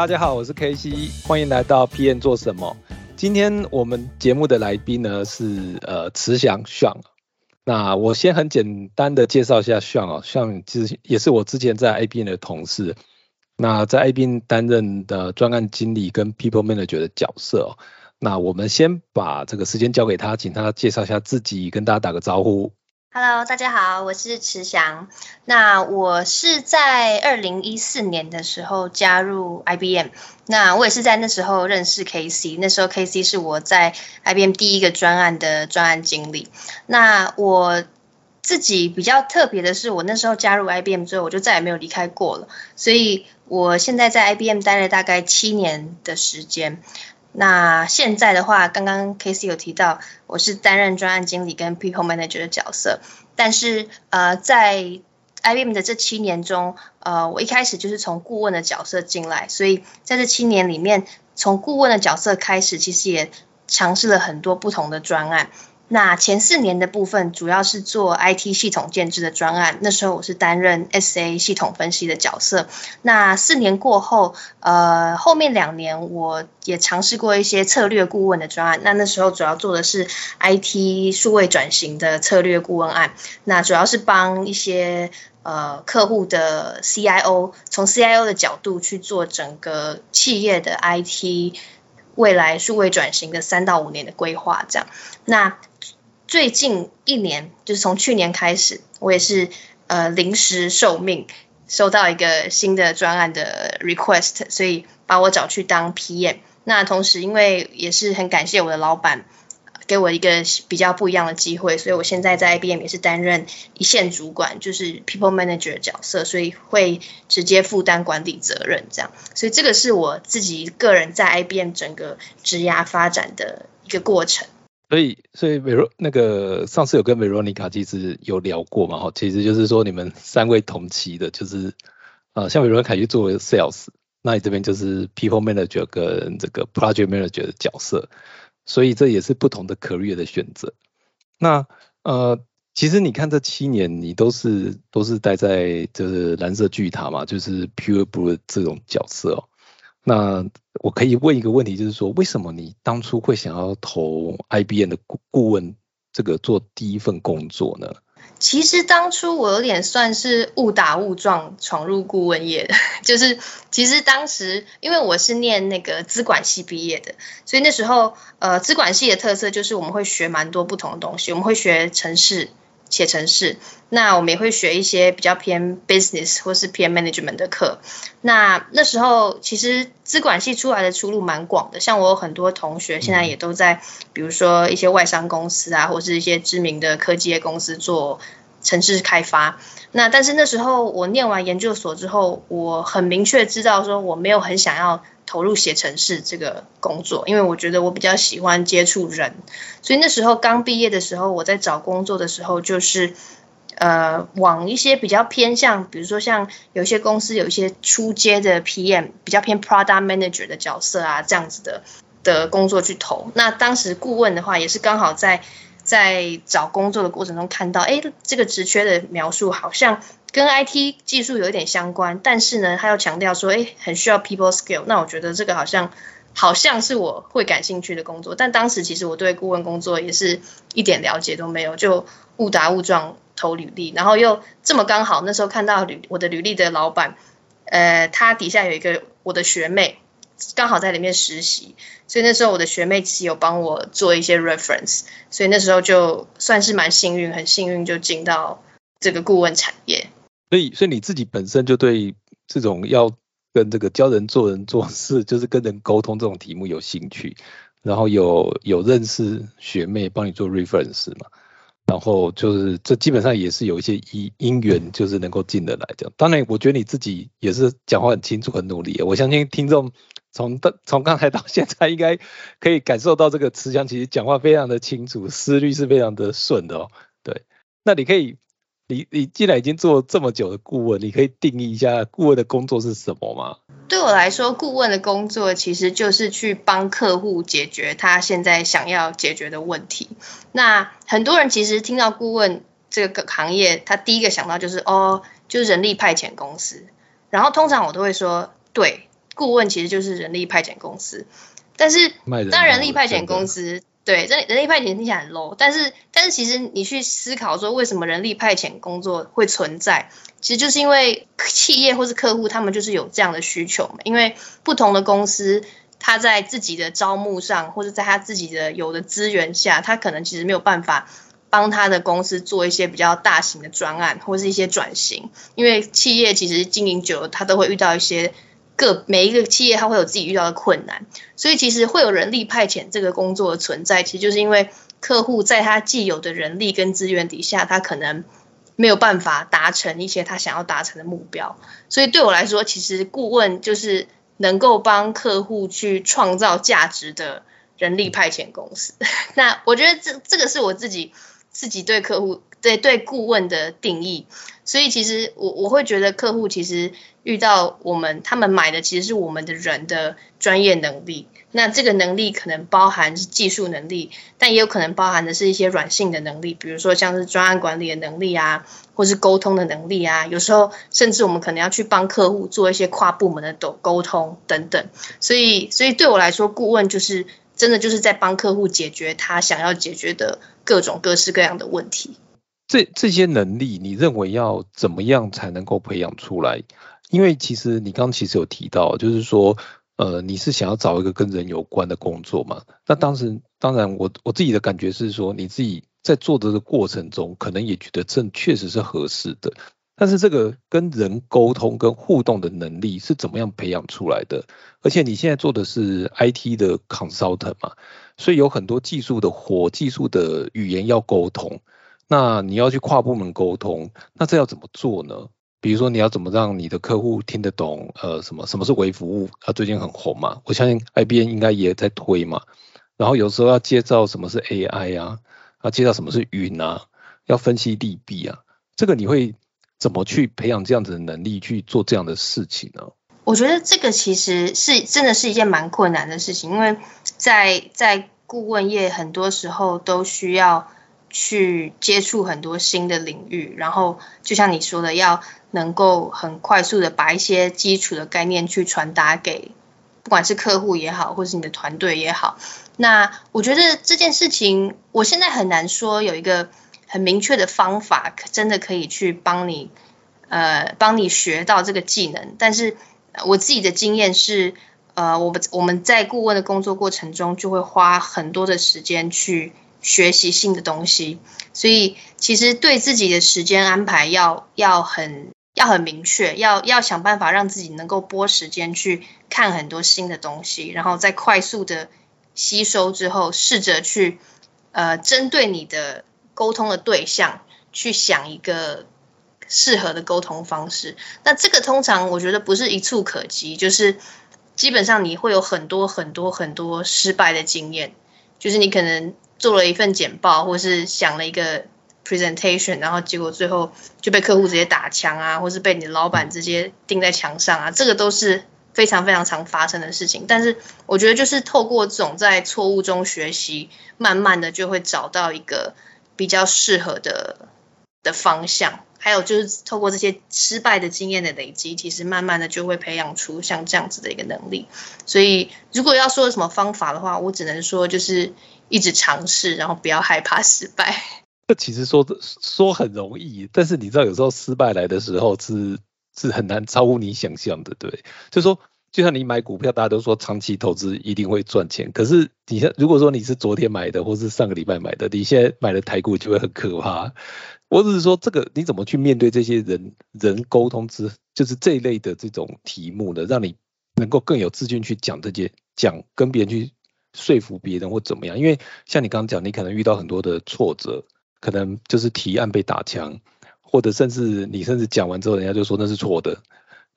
[0.00, 2.74] 大家好，我是 K C，欢迎来到 P N 做什么。
[3.16, 7.02] 今天我们节目的来宾呢是呃慈祥 Sean。
[7.66, 12.96] 那我先很简单的介绍一下 Sean 啊，Sean 其实也是我之前在 ABN 的同事。
[13.58, 17.76] 那在 ABN 担任的专案经理跟 People Manager 的角色。
[18.18, 22.72] 那我们先把这个时间交给他，请他介绍一下自己，跟大家打个招呼。
[23.12, 25.08] Hello，大家好，我是池祥。
[25.44, 30.10] 那我是在二零一四年的时候加入 IBM，
[30.46, 36.52] 那我也是在那时候认识 KC，那时候 KC 是我在 IBM 第一个专案的专案经理。
[36.86, 37.82] 那我
[38.42, 42.46] 自己比较特别的是，我那时候加入 IBM 之后，我就再也没有离开过了。
[42.76, 46.80] 所以我现在在 IBM 待了大概七年的时间。
[47.32, 53.00] 那现在的话，刚刚 Casey 有提到，我是担任专案经理跟 People Manager 的角色。
[53.36, 55.00] 但是呃，在
[55.42, 63.30] IBM 的这七年中，呃，我一开始就是从顾问的角色进来，所以在这七年里面，从顾问的角色开始，其实也
[63.66, 65.50] 尝试了很多不同的专案。
[65.92, 72.68] 那前四年的部分主要是做 IT 系统建制的专案，那时候我是担任 SA 系统分析的角色。
[73.02, 78.80] 那四年过后，呃，后面两年我也尝试过一些策略顾问的专案。
[78.84, 80.06] 那那时候主要做的是
[80.38, 85.10] IT 数位转型的策略顾问案，那主要是帮一些
[85.42, 91.56] 呃客户的 CIO 从 CIO 的角度去做整个企业的 IT
[92.14, 94.86] 未来数位转型的三到五年的规划，这样。
[95.24, 95.56] 那
[96.30, 99.48] 最近一年，就是从去年开始，我也是
[99.88, 101.26] 呃临时受命，
[101.66, 106.36] 收到一个新的专案的 request，所以把我找去当 PM。
[106.62, 109.24] 那同时，因为也是很感谢我的老板
[109.88, 113.46] 给我一个比较不一样的机会，所以我现在在 IBM 也是担任
[113.76, 119.10] 一线主管，就是 People Manager 角色，所以会直接负担管理责任这样。
[119.34, 124.46] 所以这个是我自己个人在 IBM 整个职涯发展的一个过程。
[124.90, 131.72] 所以，所以维罗那个上次有跟维罗妮卡其实有聊过嘛，哈，其实就是说你们三位同期的，就是
[132.32, 133.86] 呃，像维罗妮卡去作为 sales，
[134.20, 138.08] 那你这边就是 people manager 跟这个 project manager 的角色，
[138.66, 140.74] 所以这也是不同的 career 的选择。
[141.38, 141.68] 那
[142.02, 142.40] 呃，
[142.74, 149.49] 其实你看这七年，你都是都是待在就是蓝色巨塔嘛，就是 pure blue 这种角色哦。
[150.04, 150.46] 那
[150.82, 155.76] 我可以问一个问题，就是说，为什么你当初会想要投 IBM 的顾顾问
[156.12, 157.94] 这个做第一份工作呢？
[158.38, 162.74] 其实当初我有点算是误打误撞闯入顾问业的，
[163.04, 163.38] 就是
[163.70, 167.14] 其实当时因为我是念那个资管系毕业的，
[167.44, 172.48] 所以那时候呃资管系的特色就是我们会学蛮多不同的东西，我们会学城市。
[172.90, 173.56] 写程式，
[173.88, 177.78] 那我们也会学一些比较偏 business 或是偏 management 的课。
[178.20, 183.80] 那那时候其实资管系出来的出路蛮广的，像我有很多同学现在也都在，
[184.12, 188.18] 比如说一些外商公司啊，或是一些知名的科技业公司做
[188.60, 189.58] 城市开发。
[189.92, 195.02] 那但是那时候我念完研究所之后，我很明确知道说我没有很想要。
[195.30, 199.36] 投入写程式这个工作，因为我觉得我比较喜欢接触人，
[199.80, 203.14] 所以那时候刚毕业的时候，我在找工作的时候，就是
[203.76, 211.84] 呃往一些比较偏向，比如说像有些公司有一些出街的 PM，比较偏 Product Manager 的角色啊，这样子的
[212.24, 213.30] 的工作去投。
[213.34, 215.44] 那当时顾问的话，也是刚好在
[215.90, 220.00] 在找工作的过程中看到，哎，这个职缺的描述好像。
[220.32, 224.84] 跟 IT 技术有一点相关，但是呢，他又强调说，哎，很需要 people skill。
[224.86, 225.90] 那我觉得这个好像
[226.36, 228.36] 好像是我会感兴趣的工作。
[228.36, 230.40] 但当时其实我对顾问工作也是
[230.72, 232.06] 一点了解都没有，就
[232.36, 237.16] 误打误撞投履历，然后又这么刚好那时候看到履我的履历的老板，
[237.64, 239.98] 呃，他底下有一个我的学妹，
[240.54, 241.74] 刚好在里面实习，
[242.06, 248.62] 所以那时候我的学妹其实有帮我做一些 reference，所以那时候就算是蛮幸运，很幸运就进到
[248.98, 250.08] 这个顾问产业。
[250.50, 252.14] 所以，所以你自己本身就对
[252.46, 253.12] 这种要
[253.52, 257.36] 跟这个教人做人做事，就是跟人沟通这种题目有兴趣。
[257.82, 261.28] 然后有有认识学妹帮你做 reference 嘛，
[261.86, 266.12] 然后就是这基本上也是有一些因因缘，就是能够进得来这样。
[266.18, 269.00] 当然，我觉得你自己也是讲话很清楚、很努力。
[269.00, 269.92] 我相信听众
[270.32, 272.18] 从的 从刚才到现在，应该
[272.58, 276.90] 可以感受到这个慈祥其实讲话非常的清楚，思虑是非常的顺的哦。
[277.22, 277.42] 对，
[277.84, 278.38] 那你可以。
[278.92, 283.58] 你你既然已经做这么久的顾问，你可以定义一下顾问的工作是什么吗？
[283.86, 290.08] 对我来说，顾问的工作其实就是去帮客户解决他现在想要解决的问题。
[290.50, 296.84] 那很多人其实听到顾问这个行业，他第一个想到就是哦，就是人力派遣公司。
[297.28, 301.26] 然后通常我都会说，对，顾问其实就是人力派遣公司。
[301.76, 302.12] 但是
[302.50, 303.82] 当人力派遣公司。
[304.02, 310.10] 对，这人力派遣听起来很 low，但是但是其实你去思考说，为什么人力派遣工作会存在？
[310.40, 313.98] 其实就是因为企业或是客户他们就是有这样的需求嘛。
[314.04, 315.62] 因为不同的公司，
[315.98, 321.06] 他在自己的招募上，或者在他自己的有的资源下，他可能其实没有办法
[321.50, 325.30] 帮他的公司做一些比较大型的专案或是一些转型。
[325.54, 328.32] 因为企业其实经营久了，他都会遇到一些。
[328.80, 331.04] 各每一个企业，它会有自己遇到的困难，
[331.36, 338.24] 所以其实会有人力派遣这个工作的存在，其实就是因为客户在他既有的人力跟资源底下，他可能
[338.76, 341.58] 没有办法达成一些他想要达成的目标。
[341.90, 347.42] 所以对我来说，其实顾问就是能够帮客户去创造价值的
[347.76, 348.94] 人力派遣公司。
[349.36, 351.12] 那我觉得这这个是我自己
[351.50, 354.26] 自己对客户对对顾问的定义。
[354.64, 356.92] 所以其实我我会觉得客户其实。
[357.22, 361.26] 遇到我们，他们买的其实是我们的人的专业能力。
[361.52, 368.64] 那这个能力可能包含是技术能力，但也有可能包含的是一些软性的能力，比如说像是专案管理的能力啊，
[368.94, 370.26] 或是沟通的能力啊。
[370.26, 374.86] 有时候甚至我们可能要去帮客户做一些跨部门的沟沟通等等。
[375.18, 377.26] 所以，所以对我来说，顾问就是
[377.56, 382.16] 真的就是在帮客户解决他想要解决的各种各式各样的问题。
[382.68, 386.62] 这这些能力，你认为要怎么样才能够培养出来？
[387.10, 389.56] 因为其实你刚刚其实有提到，就是说，
[389.96, 392.62] 呃，你是想要找一个跟人有关的工作嘛？
[392.86, 399.52] 那当时当然，我我自己的感觉是说，你自己在做的过程中，可能也觉得这确实是合适的。
[399.96, 404.46] 但是这个跟人沟通跟互动的能力是怎么样培养出来的？
[404.80, 407.72] 而且你现在做的是 IT 的 consultant 嘛，
[408.16, 411.60] 所以有很多技术的活、技术的语言要沟通。
[412.08, 415.28] 那你要去跨部门沟通，那这要怎么做呢？
[415.62, 417.92] 比如说，你要怎么让你的客户听得懂？
[418.00, 419.28] 呃，什么什么是微服务？
[419.42, 422.42] 它最近很红嘛，我相信 IBM 应该也在推嘛。
[422.96, 425.18] 然后有时候要介绍什么是 AI 啊，
[425.62, 426.86] 要介绍什么是云啊，
[427.26, 428.38] 要分析利弊啊，
[428.74, 429.34] 这个你会
[429.78, 432.92] 怎么去培养这样子的能力去做这样的事情呢？
[433.24, 436.78] 我觉得这个其实是真的是一件蛮困难的事情，因为
[437.18, 440.68] 在在顾问业很多时候都需要。
[441.12, 445.20] 去接触很多新的领域，然后就像你说的，要
[445.52, 449.50] 能够很快速的把一些基础的概念去传达给，
[450.02, 452.38] 不管是客户也好，或是你的团队也好。
[452.76, 456.48] 那我觉得这件事情，我现在很难说有一个
[456.86, 459.70] 很明确的方法，真的可以去帮你，
[460.28, 462.34] 呃，帮你学到这个技能。
[462.38, 462.76] 但是
[463.26, 464.54] 我自己的经验是，
[464.94, 469.52] 呃，我们我们在顾问的工作过程中，就会花很多的时间去。
[469.82, 471.18] 学习新的东西，
[471.54, 475.30] 所以其实对自己的时间安排要要很
[475.60, 481.88] 要很明确，要要想办法让自己能够拨时间去看很多新的东西，然后再快速的
[482.34, 484.18] 吸收之后，试着去
[484.72, 488.86] 呃针对你的沟通的对象去想一个
[489.46, 490.96] 适合的沟通方式。
[491.24, 493.98] 那这个通常我觉得不是一触可及，就是
[494.56, 497.94] 基本上你会有很多很多很多失败的经验，
[498.38, 499.14] 就是你可能。
[499.40, 501.64] 做了一份简报，或是想了一个
[502.10, 508.42] presentation，然后结果最后就被客户直接打枪啊，或是被你的老板直接钉在墙上啊，这个都是
[508.74, 510.24] 非常非常常发生的事情。
[510.26, 515.74] 但是我觉得就是透过这种在错误中学习，慢慢的就会找到一个
[516.16, 517.48] 比较适合的
[518.02, 518.80] 的方向。
[518.98, 524.66] 还有就是透过这些失败的经验的累积，其实慢慢的就会培养出像这样子的一个能力。
[525.06, 528.34] 所以如果要说什么方法的话，我只能说就是。
[528.72, 531.02] 一直尝试，然后不要害怕失败。
[531.50, 535.80] 这其实说说很容易，但是你知道，有时候失败来的时候是
[536.16, 538.04] 是很难超乎你想象的，对。
[538.30, 538.60] 就说
[538.92, 547.12] 就像你买股票，大家都说长期投资一定会赚钱，可是你现如果说你是昨天买的，或是上个礼拜买的，你现在买的台股就会很可怕。
[547.68, 553.24] 我只是说，这个你怎么去面对这些人人沟通之，就是这一类的这种题目呢？
[553.24, 553.56] 让你
[553.96, 556.70] 能够更有自信去讲这些，讲跟别人去。
[557.12, 558.38] 说服别人或怎么样？
[558.38, 561.04] 因为像你刚刚讲，你可能遇到很多的挫折，
[561.40, 563.20] 可能就是提案被打枪，
[563.60, 566.42] 或者甚至你甚至讲完之后，人家就说那是错的。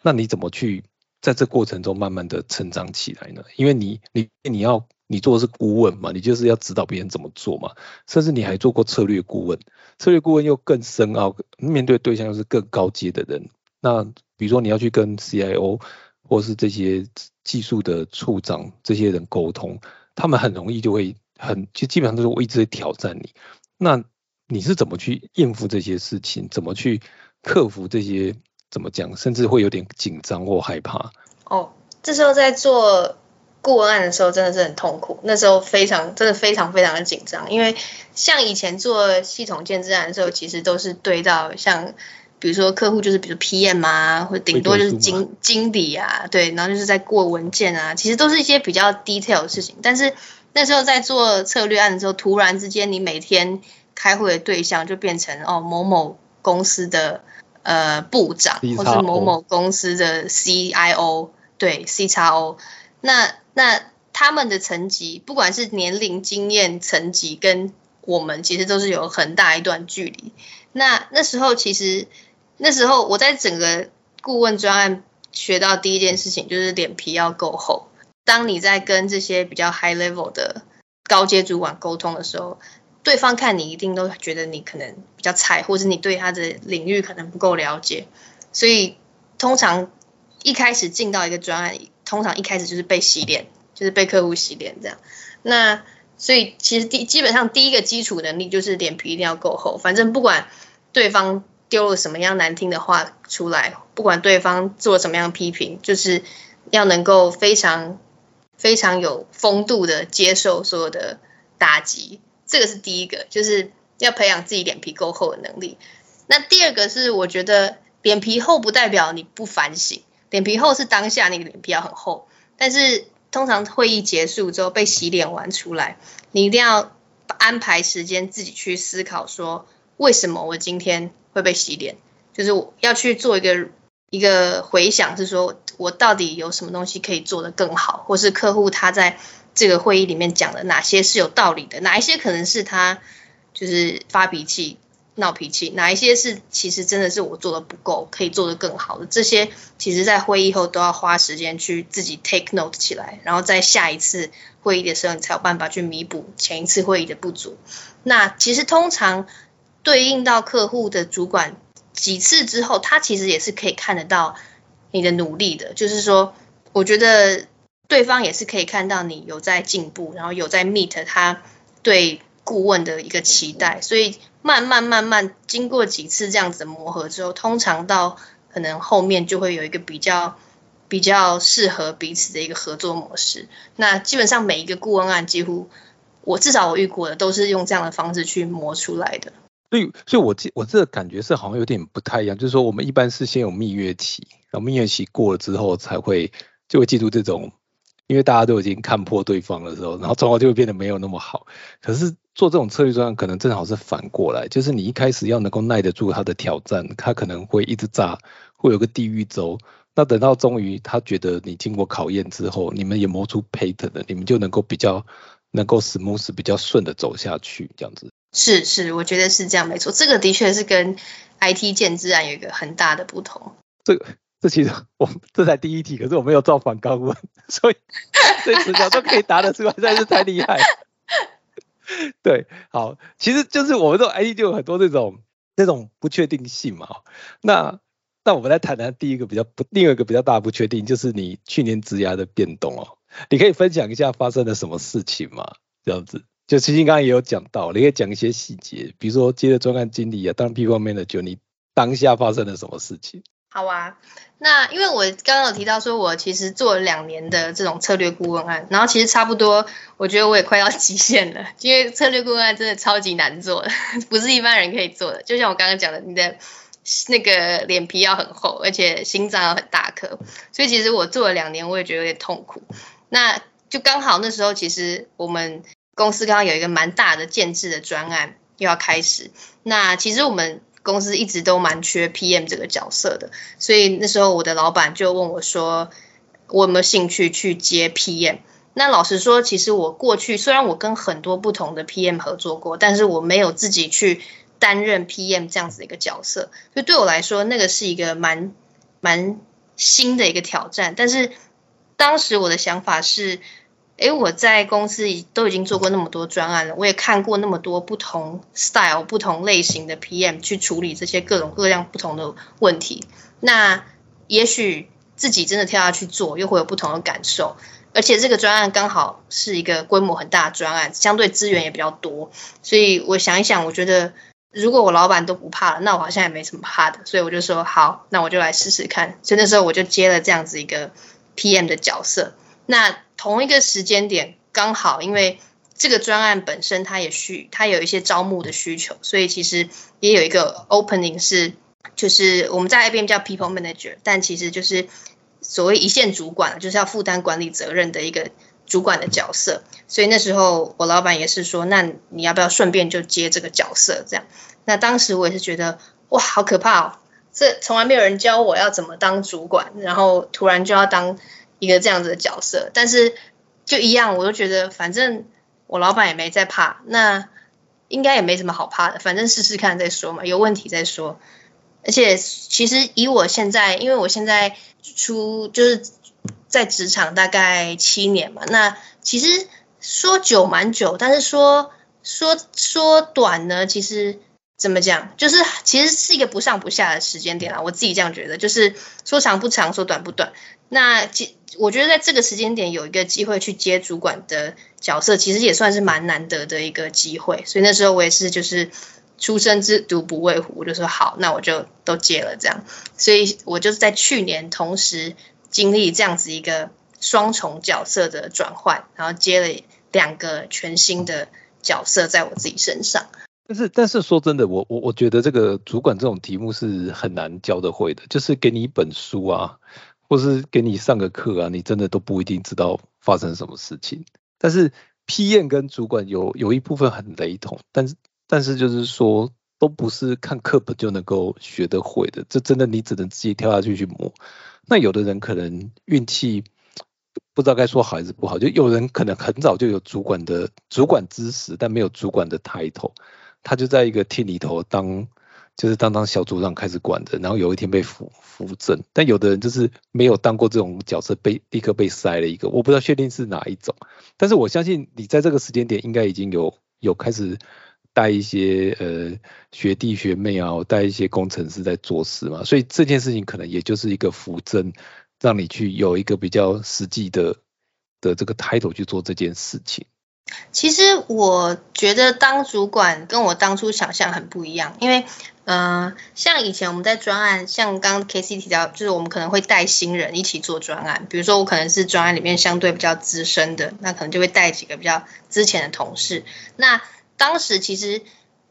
[0.01, 0.83] 那你怎么去
[1.21, 3.43] 在这过程中慢慢的成长起来呢？
[3.55, 7.71] 因为你你你要你做的是顾问嘛，你就是要指导别人怎么做嘛，
[8.07, 9.57] 甚至你还做过策略顾问，
[9.97, 13.49] 策略顾问又更深奥，面对对象又是更高阶的人。
[13.79, 14.03] 那
[14.35, 15.81] 比如说你要去跟 CIO
[16.27, 17.05] 或是这些
[17.43, 19.79] 技术的处长这些人沟通，
[20.15, 23.31] 他们很容易就会很，就基本上都是我一直在挑战你。
[23.77, 24.03] 那
[24.47, 26.47] 你是怎么去应付这些事情？
[26.49, 27.01] 怎么去
[27.41, 28.35] 克服这些？
[28.69, 29.15] 怎么讲？
[29.15, 31.11] 甚至会有点紧张或害怕。
[31.45, 31.71] 哦，
[32.01, 33.17] 这时候在做
[33.61, 35.19] 顾问案的时候，真的是很痛苦。
[35.23, 37.75] 那时候非常，真的非常非常的紧张，因为
[38.15, 41.93] 像以前做系统建制案的时候，其实都是对到像。
[42.39, 49.77] 比如说客户就是比如 PM 啊，或顶多就是经经理啊，对，然后就是在过文件啊，其实都是一些比较 detail 的事情。
[49.81, 50.13] 但是
[50.51, 53.61] 那时候在做策略案的时候，突然之间你每天
[53.95, 57.23] 开会的对象就变成哦某某公司的
[57.63, 62.57] 呃部长，或是某某公司的 CIO，对 C 叉 O，
[63.01, 63.81] 那那
[64.11, 70.33] 他们的层级，不管是年龄、经验层级，跟我们其实都是有很大一段距离。
[70.71, 72.07] 那那时候其实。
[72.57, 73.89] 那时候我在整个
[74.21, 77.87] 顾问专案学到第一件事情就是脸皮要够厚。
[78.23, 80.61] 当你在跟这些比较 high level 的
[81.03, 82.59] 高阶主管沟通的时候，
[83.03, 88.07] 对方看你一定都觉得你可能比较菜，或是你对他的领域可能不够了解。
[88.51, 88.97] 所以
[89.37, 89.91] 通常
[90.41, 94.97] 一开始进到一个专案，通常一开始就是被洗脸，就是被客户洗脸这样。
[95.41, 95.83] 那
[96.17, 100.47] 所以其实第基本上第一个基础能力就是脸皮一定要够厚，反正不管
[100.91, 101.43] 对方。
[101.69, 106.21] 丢了什么样难听的话出来，不管对方做什么样批评，就是
[106.69, 107.97] 要能够非常
[108.57, 111.19] 非常有风度的接受所有的
[111.57, 112.21] 打击，
[112.53, 115.79] 这个是第一个，就是要培养自己脸皮够厚的能力。
[116.27, 125.97] 那第二个是，我觉得脸皮厚不代表你不反省，脸皮厚是当下那个脸皮要很厚，但是通常会议结束之后被洗脸完出来，
[126.31, 126.95] 你一定要
[127.39, 129.65] 安排时间自己去思考，说
[129.97, 131.11] 为什么我今天。
[131.33, 131.95] 会被洗脸，
[132.31, 133.69] 就是我要去做一个
[134.11, 139.17] 一个回想，是说我到底有什么东西可以做得更好，或是客户他在
[139.55, 142.99] 这个会议里面讲的哪些是有道理的，哪一些可能是他
[143.53, 144.77] 就是发脾气
[145.15, 154.31] 闹脾气，哪一些是其实真的是我做的不够，可以做得更好的，这些其实在会议后都要花时间去自己 take note 起来，然后在下一次
[154.61, 157.57] 会议的时候，你才有办法去弥补前一次会议的不足。
[158.03, 159.27] 那其实通常。
[159.85, 161.57] 对应到客户的主管
[161.91, 164.37] 几次之后，他其实也是可以看得到
[164.91, 165.73] 你的努力的。
[165.73, 166.33] 就是说，
[166.71, 167.45] 我觉得
[167.93, 171.43] 对方也是可以看到你有在进步，然后有在 meet 他
[171.83, 173.81] 对顾问的一个期待。
[173.81, 178.17] 所以慢慢慢慢经过几次这样子的磨合之后，通常到
[178.51, 180.39] 可能后面就会有一个比较
[180.87, 183.47] 比较适合彼此的一个合作模式。
[183.75, 185.69] 那基本上每一个顾问案，几乎
[186.21, 189.31] 我至少我遇过的都是用这样的方式去磨出来的。
[189.69, 196.31] 所以，所以我这我这个感觉是好像有点不太一样，就是说我们一般是先有蜜月期，然后蜜月期过了之后才会
[196.67, 197.51] 就会进入这种，
[198.07, 201.47] 因为大家都已经看破对方的时候，然后状况就会变得没有那么好。
[201.81, 208.17] 可是做这种策略专可能正好是反过来，就是你一开始要能够耐得住他的挑战，他可能会一直炸，
[208.55, 209.57] 会有个地狱周。
[209.95, 215.05] 那等到终于他觉得你经过考验之后，你们也磨出 pattern 了，你们就能够比较
[215.51, 218.09] 能够 smooth 比较顺的走下去，这样子。
[218.35, 219.91] 是是，我觉得是这样，没错。
[219.91, 220.97] 这个的确是跟
[221.39, 223.53] IT 建自然有一个很大的不同。
[223.83, 224.05] 这个
[224.43, 227.15] 这其实我这才第一题，可是我没有造反高温，
[227.47, 227.77] 所以
[228.43, 230.59] 这词条都可以答得出来，实在是太厉害。
[232.21, 235.21] 对，好，其实就是我们这种 IT 就有很多这种
[235.55, 236.89] 这种不确定性嘛。
[237.39, 237.79] 那
[238.25, 242.97] 那我们来谈谈第一个比较不，另外一个比较大的不确定，就是你去年职涯的变动哦。
[243.29, 245.53] 你可以分享一下发生了什么事情吗？
[245.85, 246.25] 这样子。
[246.47, 251.37] 就其实刚刚也有讲到，你可以讲一些细节，比如说接着专案经理啊，当 People Manager，你
[251.73, 253.23] 当下发生了什么事情？
[253.53, 253.95] 好啊，
[254.39, 259.67] 那因为我刚刚有提到说，我其实做了两年的这种策略顾问案，然后其实差不多，
[259.97, 263.69] 我觉得我也快要极限了， 因为策略顾问案真的超级难做的，
[264.09, 265.21] 不是一般人可以做的。
[265.21, 266.35] 就像我刚刚讲的，你的
[267.09, 270.17] 那个脸皮要很厚，而且心脏要很大颗，
[270.51, 272.63] 所以其实我做了两年，我也觉得有点痛苦。
[273.09, 275.63] 那就刚好那时候，其实我们。
[275.95, 279.29] 公司刚刚有一个蛮大的建制的专案又要开始，
[279.61, 285.89] 那其实我们公司一直都蛮缺 PM 这个角色的，所以那时候我的老板就问我说，
[286.49, 288.39] 我有没有兴趣去接 PM？
[288.75, 294.21] 那老实说，其实我过去虽然我跟很多不同的 PM 合作过，但是我没有自己去
[294.59, 298.53] 担任 PM 这样子的一个角色，所以对我来说，那个是一个蛮
[298.99, 299.39] 蛮
[299.77, 300.95] 新的一个挑战。
[300.97, 301.31] 但是
[301.97, 303.39] 当时我的想法是，
[303.97, 313.05] 诶，我在公司都已经做过那么多专案了，我也看过那么多不同 style、不同类型的 PM 去处理这些各种各样不同的问题。
[313.39, 313.83] 那
[314.27, 317.55] 也许自己真的跳下去做，又会有不同的感受。
[317.93, 322.31] 而且这个专案刚好是一个规模很大的专案，相对资源也比较多，
[322.63, 324.13] 所以我想一想，我觉得
[324.51, 329.19] 如果我老板都不怕了，那我好像也没什么怕的，所以我就说好，那我就来试试看。
[329.21, 330.89] 所以那时候我就接了这样子一个
[331.35, 332.33] PM 的角色。
[332.65, 335.39] 那同一个时间点，刚好因为
[335.75, 341.53] 这个专案本身它也需它有一些招募的需求，所以其实也有一个 opening 是，
[341.95, 344.87] 就是我们在 IBM 叫 People Manager，但其实就是。
[345.45, 348.29] 所谓一线主管，就是要负担管理责任的一个
[348.65, 354.05] 主管的角色，所以那时候我老板也是说，那你要不要顺便就接这个角色？
[354.07, 354.25] 这样，
[354.63, 356.93] 那当时我也是觉得，哇，好可怕哦！
[357.33, 361.19] 这从来没有人教我要怎么当主管，然后突然就要当
[361.63, 363.15] 一个这样子的角色，但是
[363.63, 365.25] 就一样，我就觉得反正
[365.67, 367.29] 我老板也没在怕，那
[367.87, 371.19] 应该也没什么好怕的，反正试试看再说嘛，有问题再说。
[371.85, 374.57] 而且其实以我现在，因为我现在
[374.95, 375.81] 出就是
[376.47, 379.47] 在职场大概七年嘛，那其实
[379.79, 381.71] 说久蛮久，但是说
[382.03, 384.19] 说说短呢，其实
[384.63, 387.59] 怎么讲，就是其实是一个不上不下的时间点啦。
[387.59, 390.31] 我自己这样觉得，就是说长不长，说短不短。
[390.69, 397.43] 那其我觉得在这个时间点有一个机会去接主管的角色，其实也算是蛮难得的一个机会。
[397.45, 398.71] 所以那时候我也是就是。
[399.19, 402.65] 出生之犊不畏虎，我就说好，那我就都接了这样，
[402.97, 405.15] 所以我就是在去年同时
[405.49, 409.61] 经历这样子一个双重角色的转换，然后接了
[409.93, 411.29] 两个全新的
[411.61, 413.05] 角色在我自己身上。
[413.45, 419.57] 但是，但是说真的，我我我觉得这个主管这种题目是很难教得会的，就是给你一本书啊，
[420.07, 424.05] 或是给你上个课啊，你真的都不一定知道发生什么事情。
[424.37, 424.71] 但是
[425.05, 427.95] 批验跟主管有有一部分很雷同，但是。
[428.25, 434.11] 但是就是说，都不是看课本就能够学得会的，这真的你只能自己跳下去去摸。
[434.65, 436.43] 那有的人可能运气
[437.35, 442.93] 不知道该说好还是不好，就有人可能很早就有主管的主管知识，但没有主管的抬头，
[443.43, 445.07] 他就在一个 team 里头当
[445.55, 448.81] 就是当当小组长开始管的，然后有一天被扶扶正。
[448.93, 453.75] 但有的人就是没有当过这种角色，被立刻被塞了一个，我不知道确定是哪一种。
[454.17, 457.37] 但是我相信你在这个时间点应该已经有有开始。
[457.95, 459.19] 带一些呃
[459.51, 464.73] 学弟学妹啊，带一些工程师在做事嘛，所以这件事情可能也就是一个扶正，
[465.21, 467.35] 让你去有一个比较实际的
[468.01, 469.85] 的这个 title 去做这件事情。
[470.51, 475.05] 其实我觉得当主管跟我当初想象很不一样，因为
[475.45, 486.23] 嗯，像以前我们在专案，像刚刚 K C 提到，就是我们可能会带新人一起做专案，比如说我可能是专案里面相对比较资深的，那可能就会带几个比较之前的同事，
[486.55, 486.81] 那。
[487.15, 488.01] 当时其实，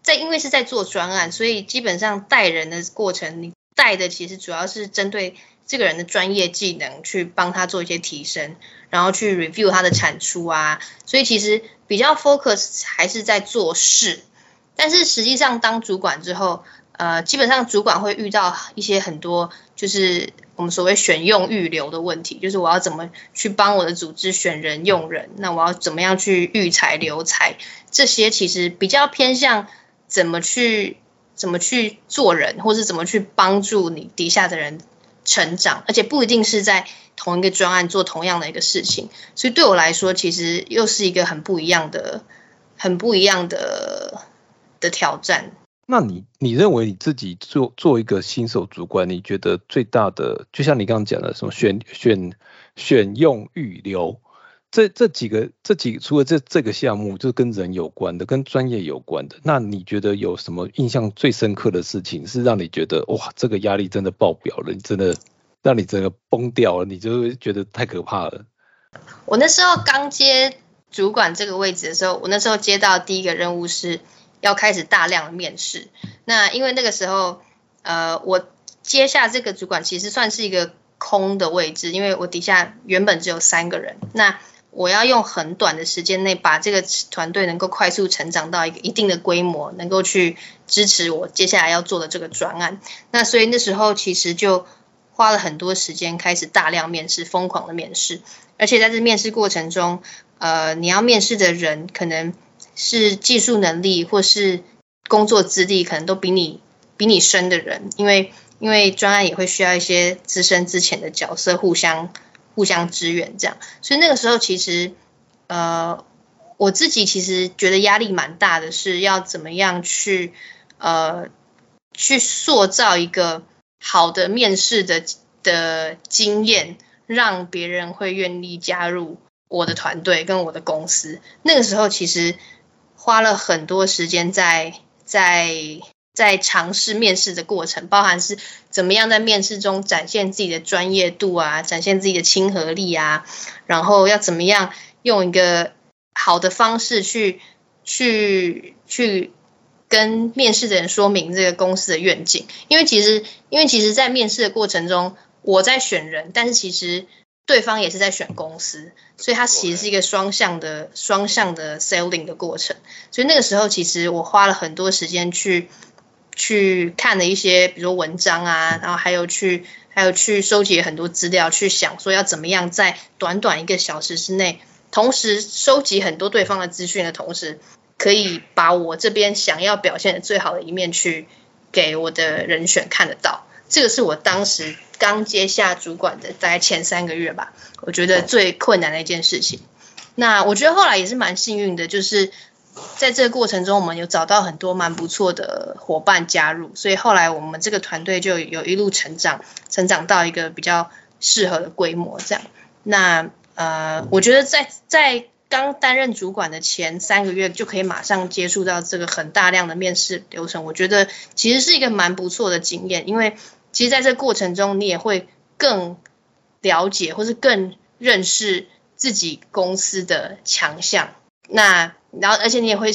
[0.02, 5.34] 在因为是在做专案，所以基本上带人的过程，你带的其实主要是针对
[5.66, 8.56] 这个人的专业技能去帮他做一些提升，
[8.90, 14.20] 然后去 review 他的产出啊，所以其实比较 focus 还是在做事。
[14.76, 20.30] 但是实际上当主管之后，呃，基本上主管会遇到一些很多就是。
[20.54, 27.56] 我们所谓选用预留的问题，就是我要怎么去帮我的组织选人用人，那我要怎么样去育才留才，
[27.90, 29.66] 这些其实比较偏向
[30.08, 30.98] 怎么去
[31.34, 34.78] 怎么去做人，或是怎么去帮助你底下的人
[35.24, 42.22] 成长，而且不一定是在同一个专案做同样的一个事情，所以对我来说，其实又是一个很不一样的、
[42.76, 44.22] 很不一样的
[44.80, 45.52] 的挑战。
[45.84, 52.32] 那你你认为你自己做做一个新手主管，你觉得最大的，就像你刚刚讲的，什么选选
[52.76, 54.20] 选用预留，
[54.72, 65.14] 这这几个这几个除了这这个项目，就跟人有关的，跟专业有关的，那你觉得有什么印象最深刻的事情，是让你觉得哇，这个压力真的爆表了，你真的
[65.62, 68.46] 让你整个崩掉了，你就会觉得太可怕了。
[69.26, 70.56] 我那时候刚接
[70.90, 74.00] 主管这个位置的时候，我那时候接到第一个任务是。
[74.42, 75.86] 要开始大量的面试，
[76.24, 77.42] 那因为那个时候，
[77.82, 78.44] 呃，我
[78.82, 84.40] 接下这个主管其实算是一个空的位置，因为我底下原本只有三个人，那
[84.72, 92.80] 我要用很短的时间内把这个团队能够快速成长到一个一定的规模，能够去支持我接下来要做的这个专案。
[93.10, 94.66] 那所以那时候其实就
[95.12, 98.22] 花了很多时间开始大量面试，疯狂的面试，
[98.56, 100.02] 而且在这面试过程中，
[100.38, 102.32] 呃，你要面试的人可能
[102.74, 104.62] 是技术能力或是
[105.06, 106.60] 工作资历可能都比你
[106.96, 112.10] 比你深的人，因为因为专案也会需要一些资深之前的角色互相
[112.54, 114.94] 互相支援，这样，所以那个时候其实
[115.46, 116.04] 呃。
[116.58, 120.32] 我自己其实觉得压力蛮大的，是要怎么样去
[120.78, 121.28] 呃
[121.92, 123.42] 去塑造一个
[123.80, 125.02] 好的面试的
[125.42, 131.20] 的经验，让别人会愿意加入我的团队跟我的公司。
[131.42, 132.36] 那个时候其实
[132.94, 135.50] 花了很多时间在在
[136.14, 138.38] 在尝试面试的过程，包含是
[138.70, 143.26] 怎么样在面试中展现自己的专业度啊，展现自己的亲和力啊，
[143.66, 144.72] 然后要怎么样
[145.02, 145.72] 用一个。
[146.14, 147.40] 好的方式去
[147.84, 149.32] 去去
[149.88, 157.06] 跟面试的人说明这个公司的愿景，因为其实因为其实，在面试的过程中，我在选人，但是其实
[157.46, 162.76] 对方也是在选公司，所以它其实是一个双向的双向的 selling 的过程。
[163.10, 165.68] 所以那个时候，其实我花了很多时间去
[166.34, 174.60] 去看了一些，比如说文章啊，然后还有去还有去收集很多资料，去想说要怎么样在短短一个小时之内。
[174.90, 177.58] 同时收集很多对方的资讯的同时，
[177.96, 181.26] 可以把我这边想要表现的最好的一面去
[181.70, 183.46] 给我的人选看得到。
[183.68, 189.60] 这个是我当时刚接下主管的大概前三个月吧，我觉得最困难的一件事情。
[190.14, 192.30] 那我觉得后来也是蛮幸运的，就是
[192.96, 202.18] 在这个过程中，我们有找到很多蛮不错的伙伴加入，所以后来我们这个团队就有一路成长，成长到一个比较适合的规模。
[202.20, 202.42] 这样，
[202.82, 203.30] 那。
[203.54, 213.36] 呃，我觉得在在刚担任主管的前三个月就可以马上接触到这个很大量的面试流程，我觉得其实是一个蛮不错的经验，因为
[213.70, 215.98] 其实在这过程中你也会更
[216.62, 221.10] 了解或是更认识自己公司的强项，
[221.52, 222.90] 那然后而且你也会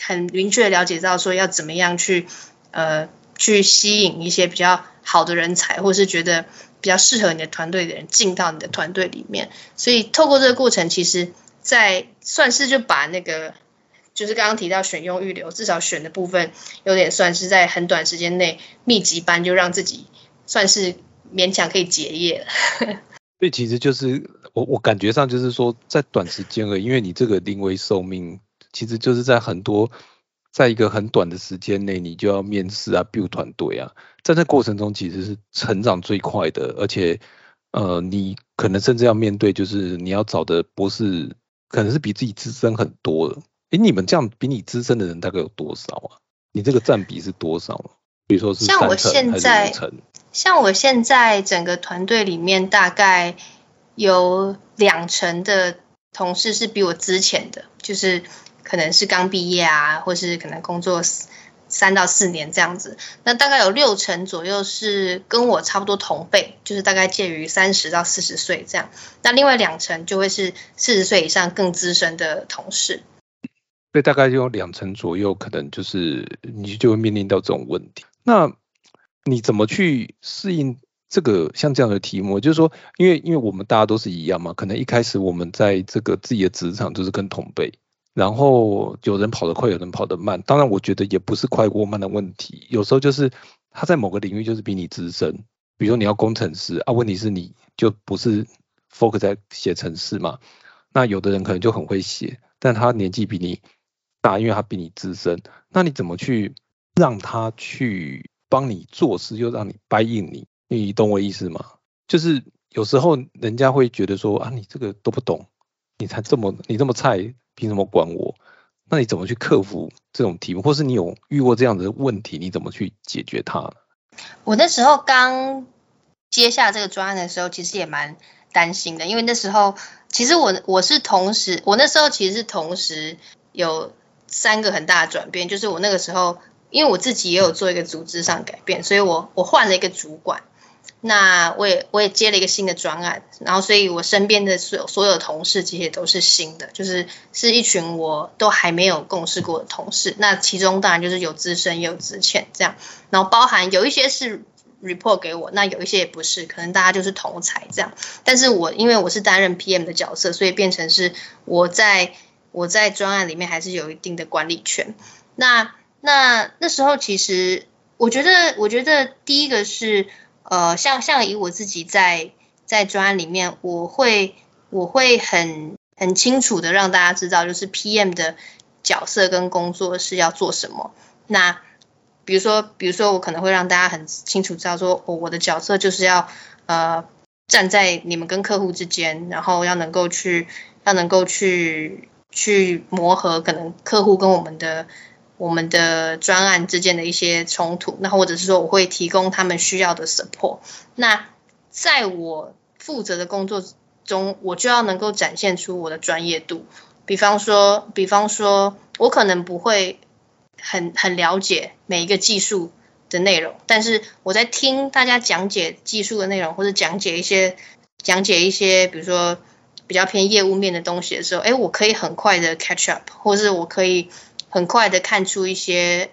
[0.00, 2.26] 很明确的了解到说要怎么样去
[2.70, 6.44] 呃去吸引一些比较好的人才，或是觉得。
[6.82, 13.54] 比较适合你的团队的人进到你的团队里面，所以透过这个过程，其实，在算是就把那个
[14.14, 16.50] 就是刚刚提到选用预留，至少选的部分
[16.82, 20.08] 有点算是在很短时间内密集班，就让自己
[20.44, 20.96] 算是
[21.32, 22.46] 勉强可以结业了。
[23.42, 28.38] 所以其实就是我我感觉上就是说，在短时间而因为你这个临危受命，
[28.72, 29.90] 其实就是在很多。
[30.52, 33.90] 在一个很短的时间内，你就要面试啊，build 团队啊，
[34.22, 37.18] 在这过程中其实是成长最快的，而且，
[37.72, 41.34] 呃，你可能甚至要面对，就是你要找的博士
[41.68, 43.40] 可能是比自己资深很多的。
[43.70, 46.20] 诶，你们这样比你资深的人大概有多少啊？
[46.52, 48.01] 你这个占比是多少？
[48.26, 49.72] 比如说是像我现在，
[50.32, 53.36] 像我现在整个团队里面大概
[53.94, 55.76] 有两成的
[56.12, 58.22] 同事是比我之前的，就是。
[58.64, 61.02] 可能是刚毕业啊，或是可能工作
[61.66, 62.96] 三到四年这样子。
[63.24, 68.88] 那大概有六成左右是跟我差不多同辈，就是大概介于三十到四十岁这样。
[69.22, 73.02] 那另外两成就会是四十岁以上更资深的同事。
[73.90, 78.04] 所以大概有两成左右，可能就是你就会面临到这种问题。
[78.24, 78.52] 那
[79.24, 82.40] 你怎么去适应这个像这样的题目？
[82.40, 87.72] 就是说，因为因为我们大家都是一样嘛，可能一开始我们在这个自己的职场就是跟同辈。
[88.14, 90.42] 然后有人跑得快，有人跑得慢。
[90.42, 92.66] 当然，我觉得也不是快或慢的问题。
[92.68, 93.30] 有时候就是
[93.70, 95.32] 他在某个领域就是比你资深，
[95.78, 98.46] 比如说你要工程师啊，问题是你就不是
[98.94, 100.38] focus 在写程式嘛。
[100.92, 103.62] 那有的人可能就很会写，但他年纪比你
[104.20, 105.40] 大，因为他比你资深。
[105.70, 106.54] 那你怎么去
[106.94, 110.46] 让他去帮你做事，又让你掰硬你？
[110.68, 111.64] 你懂我意思吗？
[112.06, 115.46] 就是有时候人家会觉得说啊，你这个都不懂，
[115.98, 117.34] 你才这么你这么菜。
[117.54, 118.34] 凭什么管我？
[118.88, 123.74] 那你怎么去克服这种题目，或是你有遇过这样的问题，你怎么去解决它？
[124.44, 125.66] 我那时候刚
[126.30, 128.16] 接下这个专案的时候，其实也蛮
[128.52, 129.76] 担心的，因为那时候
[130.08, 133.18] 其实我我是同时，我那时候其实是同时
[133.52, 133.92] 有
[134.26, 136.38] 三个很大的转变，就是我那个时候，
[136.72, 140.42] 因为我自己也有做一个组织上改变，所以我我换了一个主管。
[141.04, 150.14] 那我也我也接了一个新的专案，然后所以我身边的所有所有同事其实都是新的，就是是一群我都还没有共事过的同事。
[150.18, 152.76] 那其中当然就是有资深也有资浅这样，
[153.10, 154.44] 然后包含有一些是
[154.80, 157.92] report 给我，那有一些也不是，可能大家就是同才这样。
[158.22, 161.12] 但是我因为我是担任 PM 的角色，所以变成是
[161.44, 162.12] 我在
[162.52, 164.94] 我在专案里面还是有一定的管理权。
[165.34, 170.06] 那那那时候其实我觉得我觉得第一个是。
[170.44, 172.32] 呃，像像以我自己在
[172.66, 174.34] 在专案里面，我会
[174.70, 178.34] 我会很很清楚的让大家知道，就是 PM 的
[178.82, 180.92] 角色跟工作是要做什么。
[181.28, 181.60] 那
[182.24, 186.28] 比如说，比如说我可能会让大家很清楚知道，说我我的角色就是要
[186.66, 187.04] 呃
[187.46, 190.48] 站在你们跟客户之间，然后要能够去
[190.82, 194.88] 要能够去去磨合可能客户跟我们的。
[195.42, 200.60] 我们的专案之间的一些冲突，那或者是说我会提供他们需要的 support。
[200.94, 201.26] 那
[201.68, 203.60] 在我负责的工作
[204.04, 206.64] 中，我就要能够展现出我的专业度。
[207.06, 209.98] 比方说，比方说我可能不会
[210.60, 212.70] 很很了解每一个技术
[213.10, 217.56] 的内容，但是我在听大家讲解技术的内容，或者讲解一些
[218.00, 219.38] 讲解一些，比如说
[219.88, 224.08] 比较偏业务面的东西的时候，哎，我可以很快的 catch up，或是我可以。
[224.52, 226.10] 很快的看出一些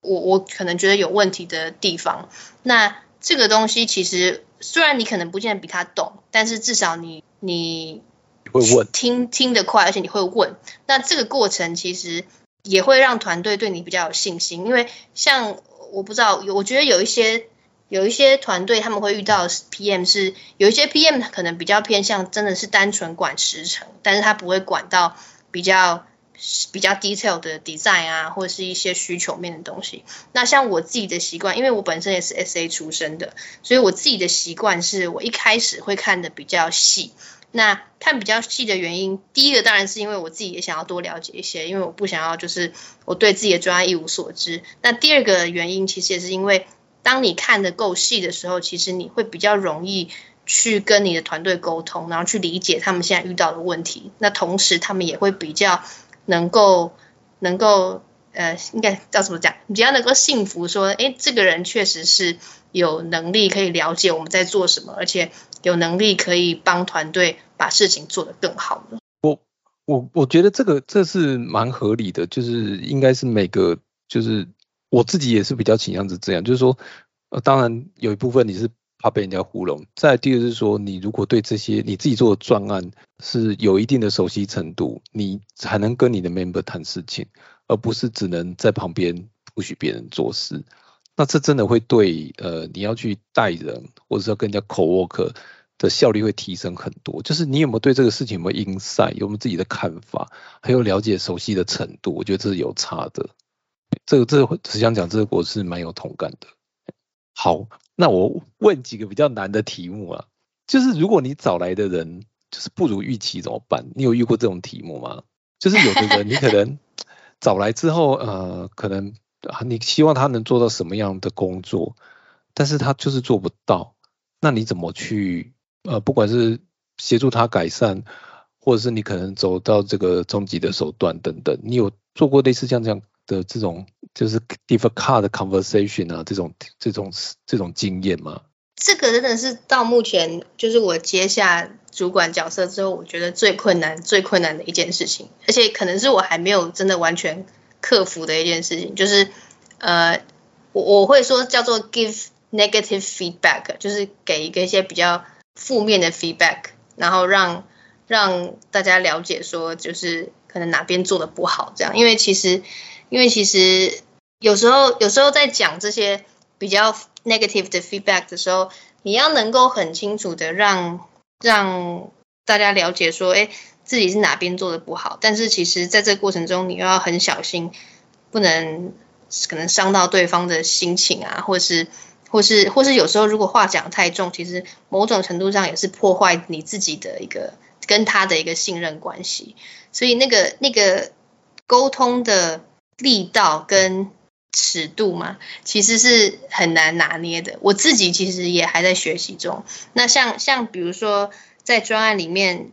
[0.00, 2.28] 我我可能觉得有问题的地方。
[2.64, 8.02] 那这个东西其实虽然你可能不见得比他懂，但是至少你你
[8.50, 10.56] 会问听听得快，而且你会问。
[10.86, 12.24] 那这个过程其实
[12.64, 14.66] 也会让团队对你比较有信心。
[14.66, 15.56] 因为像
[15.92, 17.46] 我不知道，我觉得有一些
[17.88, 25.16] 有一些团队他们会遇到 PM 是有一些 PM 可能比较偏向真的是单纯管时程，但是他不会管到
[25.52, 26.04] 比较。
[26.72, 30.04] 比较 detail 的 design 啊，或者是一些需求面的东西。
[30.32, 37.12] 那像我自己的习惯，因为我本身也是 SA 出身的，所以我自己的习惯是我一开始会看的比较细。
[37.52, 42.72] 那看比较细的原因，第一个当然是因为我自己也想要多了解一些，因为我不想要就是
[43.06, 44.62] 我对自己的专业一无所知。
[44.82, 46.66] 那第二个原因其实也是因为，
[47.02, 50.10] 当你看的够细的时候，其实你会比较容易
[50.44, 54.10] 去跟你的团队沟通，然后去理解他们现在遇到的问题。
[54.18, 55.82] 那同时他们也会比较。
[56.26, 56.92] 能够
[57.38, 59.54] 能够呃，应该叫怎么讲？
[59.66, 62.36] 你只要能够信服说，哎，这个人确实是
[62.70, 65.30] 有能力可以了解我们在做什么，而且
[65.62, 68.98] 有能力可以帮团队把事情做得更好的。
[69.22, 69.40] 我
[69.86, 74.46] 我我觉得这个这是蛮合理的，就是应该是每个就是
[74.90, 76.76] 我自己也是比较倾向是这样，就是说，
[77.30, 78.68] 呃，当然有一部分你是。
[79.06, 79.86] 怕被人家糊弄。
[79.94, 82.90] 再第二是说，你如果对这些你自己做的专案
[83.20, 87.28] 是有一定的熟悉程度，你才能跟你的 member 谈事情，
[87.68, 90.64] 而不是只能在旁边不许别人做事。
[91.14, 95.32] 那这真的会对呃你要去带人，或者是要跟人家 co work
[95.78, 97.22] 的效率会提升很多。
[97.22, 103.28] 就是你有没有对这个事情有没有 insight，有没有自己的看法，还有了解熟悉的程度，我觉得这是有差的。
[104.04, 106.48] 这个这个只想讲这个我是蛮有同感的。
[107.32, 107.68] 好。
[107.96, 110.26] 那我问几个比较难的题目啊，
[110.66, 113.86] 就是如果你找来的人就是不如预期怎么办？
[113.94, 115.22] 你有遇过这种题目吗？
[115.58, 116.78] 就是有的人你可能
[117.40, 119.14] 找来之后，呃，可能
[119.64, 121.96] 你希望他能做到什么样的工作，
[122.52, 123.94] 但是他就是做不到，
[124.40, 125.54] 那你怎么去
[125.84, 126.60] 呃，不管是
[126.98, 128.04] 协助他改善，
[128.60, 133.00] 或者是你可能走到这个终极的手段等等，你有做过类似像这样？
[133.28, 137.12] 的这种就是 difficult conversation 啊，这种这种
[137.44, 138.40] 这种经验吗？
[138.74, 147.44] 这个真的是到目前就是我接下主管角色之后，我觉得最困难、最困难的一件事情，而且可能是我还没有真的完全
[147.82, 149.28] 克服的一件事情，就是
[149.76, 150.24] 呃，
[150.72, 157.68] 我我会说叫做 give negative feedback，就是给一个一些比较负面的 feedback，然后让
[158.06, 162.62] 让大家了解说，就是可能哪边做的不好这样，因为其实。
[163.08, 164.00] 因为其实
[164.38, 166.24] 有时候，有时候在讲这些
[166.58, 166.92] 比较
[167.24, 168.70] negative 的 feedback 的时候，
[169.02, 171.08] 你要能够很清楚的让
[171.40, 172.10] 让
[172.44, 173.48] 大家了解说，哎，
[173.84, 175.16] 自己是哪边做的不好。
[175.20, 177.70] 但是其实在这个过程中，你又要很小心，
[178.30, 178.92] 不能
[179.48, 181.86] 可能伤到对方的心情啊，或是
[182.28, 187.54] 或是或是有时候如果话讲太重，其实某种程度上也是破坏你自己的一个
[187.86, 189.56] 跟他的一个信任关系。
[189.92, 191.10] 所以那个那个
[191.66, 192.62] 沟通的。
[192.98, 194.10] 力道跟
[194.58, 197.58] 尺度嘛，其实是很难拿捏的。
[197.60, 199.64] 我自己其实也还在学习中。
[199.92, 201.30] 那像像比如说
[201.62, 202.70] 在专案里面，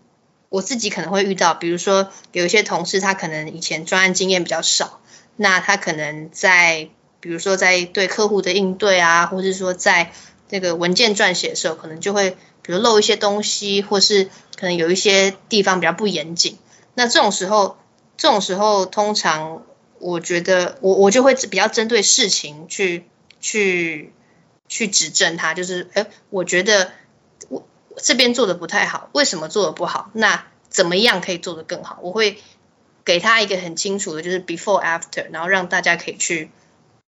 [0.48, 5.02] 我自己可能会遇到，比如说有一些同事他可能以前专案经验比较少，
[5.36, 6.88] 那他可能在
[7.20, 10.14] 比如说在对客户的应对啊，或是说在
[10.48, 16.58] 这个文件撰写的时候，可能就会比如漏一些东西，或是可能有一些地方比较不严谨。
[16.94, 17.76] 那这种时候，
[18.16, 19.64] 这种时候通常。
[20.04, 23.06] 我觉得我我就会比较针对事情去
[23.40, 24.14] 去
[24.68, 26.92] 去指正他，就是哎，我觉得
[27.50, 27.66] 我
[27.98, 30.12] 这边做的不太好，为什么做的不好？
[30.14, 32.00] 那怎么样可以做得更好？
[32.02, 32.38] 我会
[33.06, 36.50] 给他一个很清楚的，就是 before after，然后让大家可以去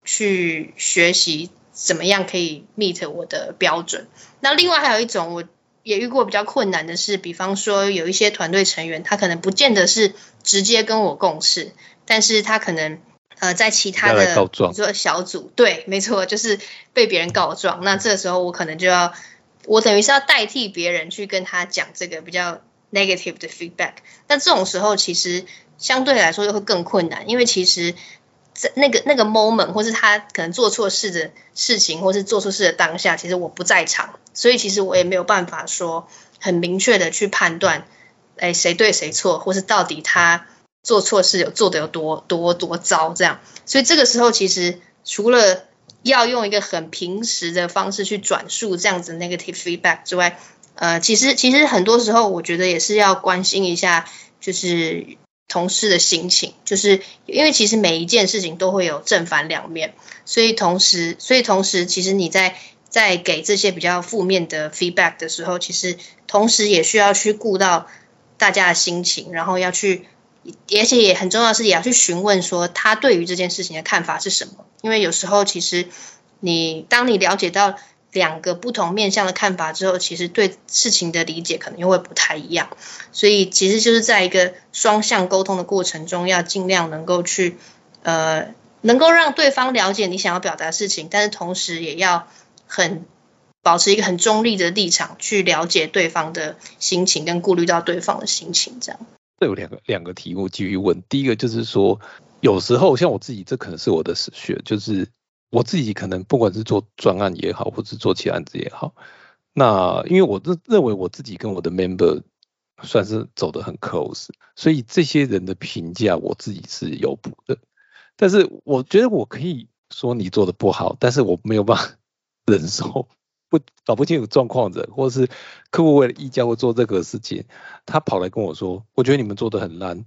[0.04, 4.06] 去学习怎么样可以 meet 我的标准。
[4.40, 5.44] 那另外还有一种我
[5.82, 11.72] 也遇过比较困难的是，比方说有一些团队成员，他可能不见得是直接跟我共事，
[12.12, 12.98] 但是他可能
[13.38, 16.60] 呃在其他的比如说小组，对，没错，就是
[16.92, 17.80] 被别人告状。
[17.82, 19.14] 那这时候我可能就要，
[19.64, 22.60] 我等于是要代替别人去跟他讲这个比较
[22.92, 23.94] negative 的 feedback。
[24.26, 25.46] 但这种时候其实
[25.78, 27.94] 相对来说又会更困难，因为其实。
[28.54, 36.06] 在那个那个 moment，或是他可能做错事的事情，或是做错事的当下，其实我不在场，所以其实我也没有办法说
[36.38, 37.86] 很明确的去判断，
[38.36, 40.46] 哎，谁对谁错，或是到底他
[40.82, 43.40] 做错事有做的有多多多糟这样。
[43.66, 45.64] 所以这个时候，其实除了
[46.02, 50.38] 要用一个很平时的方式去转述这样子 negative feedback 之外，
[50.74, 54.06] 呃，其实其实很多时候，我觉得也是要关心一下，
[54.40, 55.18] 就是。
[55.48, 59.92] 同事的心情，就是因为其实每一件事情都会有正反两面，
[60.24, 62.56] 所以同时，所以同时，其实你在
[62.88, 67.86] 在给这些比较负面的 feedback 的时候，其实同时也需要去顾到
[68.38, 70.06] 大家的心情，然后要去，
[70.44, 75.86] 而且也很重要的是也要去询问说他对于这件事情的看法是什么，因为有时候其实
[76.40, 77.78] 你当你了解到。
[78.14, 82.68] 两个不同面向的看法之后，其实对事情的理解可能又会不太一样，
[83.10, 87.56] 所以其实就是在一个双向沟通的过程中，要尽量能够去
[88.02, 88.52] 呃，
[88.82, 92.28] 能够让对方了解你想要表达的事情，但是同时也要
[92.66, 93.06] 很
[93.62, 99.00] 保持一个很中立的立场，去了解对方的心情，跟顾虑到对方的心情，这样。
[99.42, 102.00] 这有两个两个题目继续问，第一个就是说，
[102.40, 105.08] 有时候像我自己，这可能是我的死穴，就是。
[105.50, 108.94] 我自己可能不管是做专案也好，或是做其他案子也好，
[109.52, 112.22] 那因为我认认为我自己跟我的 member
[112.82, 117.58] 算是走得很 close，所以这些人的评价我自己是有补的。
[118.16, 121.98] 但是我觉得我可以说你做的不好，但是我没有办法
[122.50, 123.06] 忍受
[123.52, 125.28] 不搞不清楚状况的，或者是
[125.70, 127.44] 客户为了议价或做这个事情，
[127.86, 130.04] 他跑来跟我说，我觉得你们做的很烂。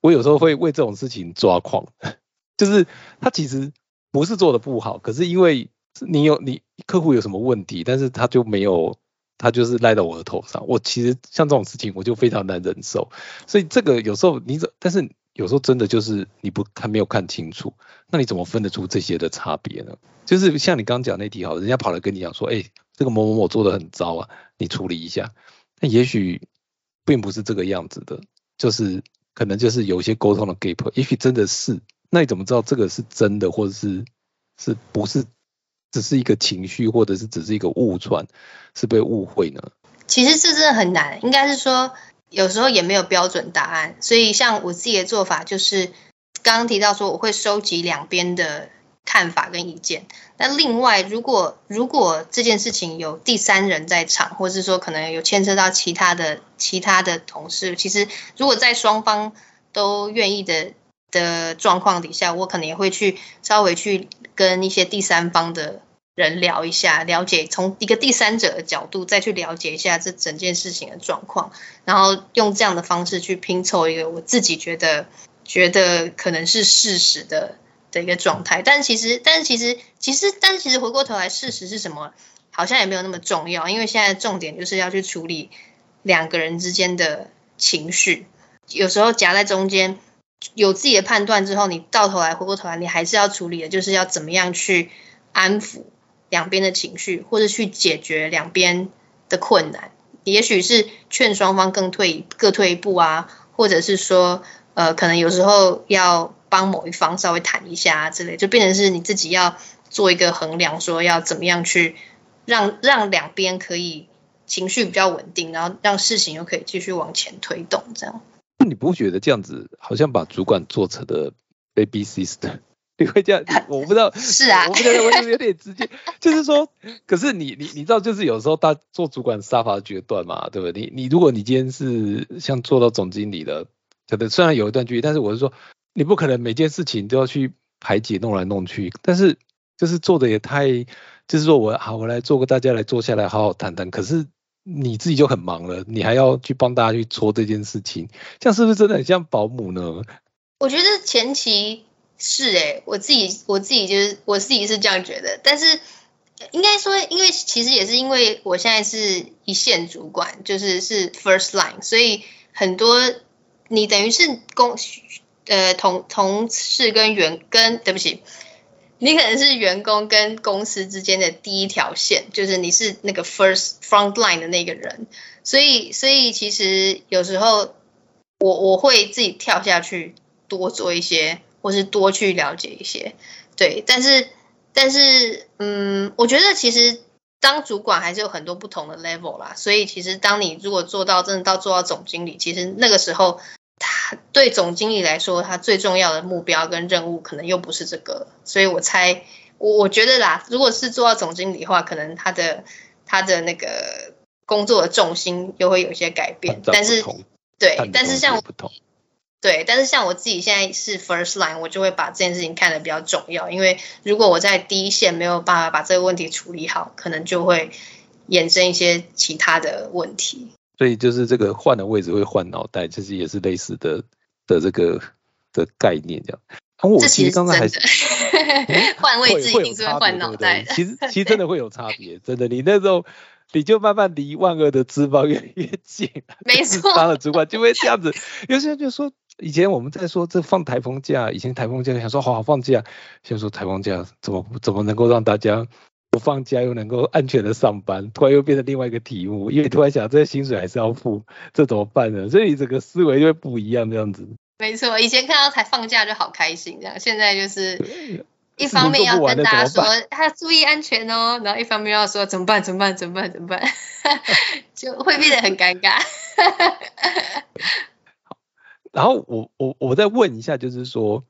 [0.00, 1.86] 我有时候会为这种事情抓狂，
[2.56, 2.86] 就是
[3.20, 3.72] 他其实。
[4.14, 8.96] 不是做的不好，可是因为你有你客户有什么问题，但是他就没有，
[9.38, 10.64] 他就是赖到我的头上。
[10.68, 13.10] 我其实像这种事情，我就非常难忍受。
[13.48, 17.74] 所以这个有时候你怎，但是有时候真的就是你不看没有看清楚，
[18.08, 19.96] 那你怎么分得出这些的差别呢？
[20.24, 22.62] 就是像你刚刚讲那题好，人家跑来跟你讲说，哎，
[22.96, 24.28] 这个某某某做的很糟啊，
[24.58, 25.32] 你处理一下。
[25.80, 26.48] 那也许
[27.04, 28.20] 并不是这个样子的，
[28.56, 29.02] 就是
[29.34, 31.80] 可能就是有一些沟通的 gap，也许真的是。
[32.10, 34.04] 那你怎么知道这个是真的，或者是
[34.56, 35.24] 是不是
[35.90, 38.28] 只是一个情绪，或者是只是一个误传，
[38.76, 39.60] 是被误会呢？
[40.06, 41.92] 其实这真的很难，应该是说
[42.30, 43.96] 有时候也没有标准答案。
[44.00, 45.86] 所以像我自己的做法，就是
[46.42, 48.70] 刚刚提到说我会收集两边的
[49.04, 50.06] 看法跟意见。
[50.36, 59.32] 那另外，如果如果这件事情有第三人在场，或是说可能有牵涉到其他的其他的同事，其实如果在双方
[59.72, 60.72] 都愿意的。
[61.10, 65.80] 的状况底下，我可能也会去稍微去跟一些第三方的
[66.16, 71.52] 人聊一下，了解从一个第三者的角度再去了解一下这整件事情的状况，
[71.84, 75.06] 然后用这样的方式去拼凑一个我自己觉得
[75.44, 77.58] 觉得可能是事实的
[77.94, 78.62] 的一个状态。
[78.62, 82.12] 但其实，但其实，其实，但其实回过头来，事实是什么，
[82.50, 85.50] 好像也没有那么重要，因为现在重点就是要去处理
[86.02, 88.26] 两个人之间的情绪，
[88.68, 89.98] 有时候夹在中间。
[90.54, 94.90] 有自己的判断之后，你到头来回过头来，你还是要处理的，就是要怎么样去
[95.32, 95.84] 安抚
[96.28, 98.90] 两边的情绪，或者去解决两边
[99.30, 99.90] 的困难。
[100.22, 104.42] 也许是劝双方更退各退一步啊，或者是说，
[104.74, 109.56] 呃，可能有时候要帮某一方稍微谈一下之类，就变成是你自己要
[109.90, 111.96] 做一个衡量，说要怎么样去
[112.46, 114.06] 让让两边可以
[114.46, 118.20] 情绪比较稳定，然后让事情又可以继续往前推动，这样。
[118.64, 121.32] 你不觉得这样子好像把主管做成的
[121.74, 122.60] baby sister？
[122.96, 123.42] 你会这样？
[123.66, 125.90] 我不知道，是啊，我不觉得我有点直接，
[126.20, 126.70] 就是说，
[127.06, 130.82] 可是你你你知道，就是有时候他做主管杀伐决断嘛，对不对？
[130.82, 133.66] 你你如果你今天是像做到总经理的，
[134.08, 135.52] 可能虽然有一段距离，但是我是说，
[135.94, 139.38] 你不可能每件事情都要去排解弄来弄去，但是
[139.78, 140.68] 就是做的也太，
[141.26, 144.26] 就是说我好，我来做个大家来坐下来好好谈谈，可是。
[144.66, 148.08] 你自己就很忙了，你还要去帮大家去搓这件事情，
[148.40, 150.00] 这样是不是真的很像保姆呢？
[150.58, 151.84] 我觉得前期
[152.16, 155.80] 是诶，我自己我自己就是我自己是这样觉得，但是
[156.52, 162.22] 应该说，因为其实也是因为我现在是一线主管，就是是 first line，所以
[162.54, 162.98] 很多
[163.68, 164.78] 你等于是公
[165.46, 168.22] 呃同同事跟员跟对不起
[168.98, 175.06] 你可能是员工跟公司之间的第一条线，就是你是那个 first front line 的那个人，
[175.42, 177.74] 所以所以其实有时候
[178.38, 180.14] 我我会自己跳下去
[180.48, 183.14] 多做一些，或是多去了解一些，
[183.56, 184.28] 对，但是
[184.72, 187.02] 但是嗯，我觉得其实
[187.40, 193.40] 当主管还是有很多不同的 level 啦，所以其实当你如果做到真的到做到总经理，其实那个时候。
[193.78, 199.22] 他对总经理来说，他最重要的目标跟任务可能又不是这个，所以我猜，
[199.58, 202.64] 我我觉得啦，如果是做到总经理的话，可能他的
[203.06, 204.14] 他的那个
[204.46, 206.62] 工作的重心又会有一些改变。
[206.64, 207.02] 但是，
[207.58, 208.42] 对，但是像我
[209.40, 217.70] 对，但是像我自己现在是 first line，我就会把这件事情看得比较重要，因为如果我在第一线没有办法把这个问题处理好，可能就会
[218.28, 220.48] 衍生一些其他的问题。
[220.76, 224.02] 所以就是这个换的位置会换脑袋，其实也是类似的
[224.46, 225.00] 的这个
[225.52, 226.40] 的概念这样。
[226.82, 227.78] 我其实刚刚还是
[228.98, 232.48] 换位置一定是会换脑袋其实其实真的会有差别，真的。
[232.48, 233.06] 你那时候
[233.52, 236.10] 你就慢慢离万恶的资方越越近，
[236.44, 236.94] 没错。
[236.94, 238.12] 当了主管就会这样子。
[238.48, 242.84] 有些人就说，以前我们在说这放台风假，以前台风假想说好好放假，
[243.22, 245.66] 现在说台风假怎么怎么能够让大家。
[246.14, 252.30] 不放假又能够安全的上班，突然又变成另外一个题目，因为突然想这些薪水还是要付，这怎么办呢？
[252.30, 254.28] 所以你整个思维就会不一样这样子。
[254.60, 258.24] 没错，以前看到才放假就好开心这样，现在就是
[258.56, 263.60] 一方面要跟大家说他注意安全哦，然后一方面要说怎么办怎么办怎么办怎么办，
[264.76, 266.00] 就会变得很尴尬。
[268.92, 271.24] 然后我我我再问一下，就是说，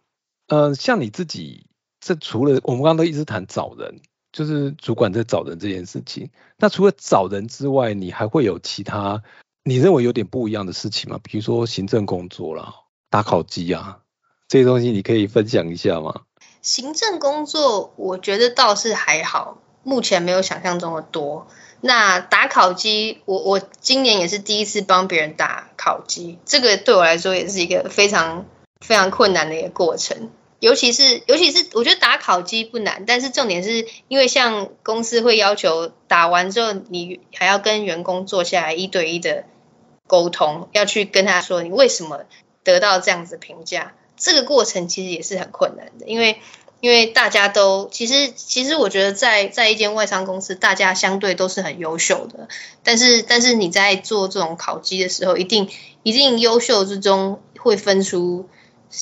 [0.49, 1.69] 呃，像你自己，
[2.01, 4.03] 这除了我们刚刚都一直谈找人。
[4.35, 9.23] 就是主管在找人这件事情，那除了找人之外，你还会有其他
[9.63, 11.21] 你认为有点不一样的事情吗？
[11.23, 12.75] 比如说行政工作啦、
[13.09, 14.01] 打考绩啊
[14.49, 16.23] 这些东西，你可以分享一下吗？
[16.63, 21.47] 行政工作我觉得倒是还好，目前没有想象中的多。
[21.81, 28.47] 那打考绩，我我今年也是第一次帮别人打考绩，这个对我来说也是一个非常
[28.81, 30.31] 非常困难的一个过程。
[30.65, 39.45] 尤其是，尤其是，我觉得打考机不难，但是重点是因为像公司会要求打完之后，你还要跟员工坐下来一对一的
[40.07, 42.21] 沟通，要去跟他说你为什么
[42.63, 46.39] 得到这样子评价，这个过程其实也是很困难的，因为
[46.81, 52.49] 因为大家都其实其实我觉得在在一间外商公司，大家相对都是很优秀的，
[52.83, 55.69] 但是但是你在做这种考绩的时候，一定
[56.03, 58.49] 一定优秀之中会分出。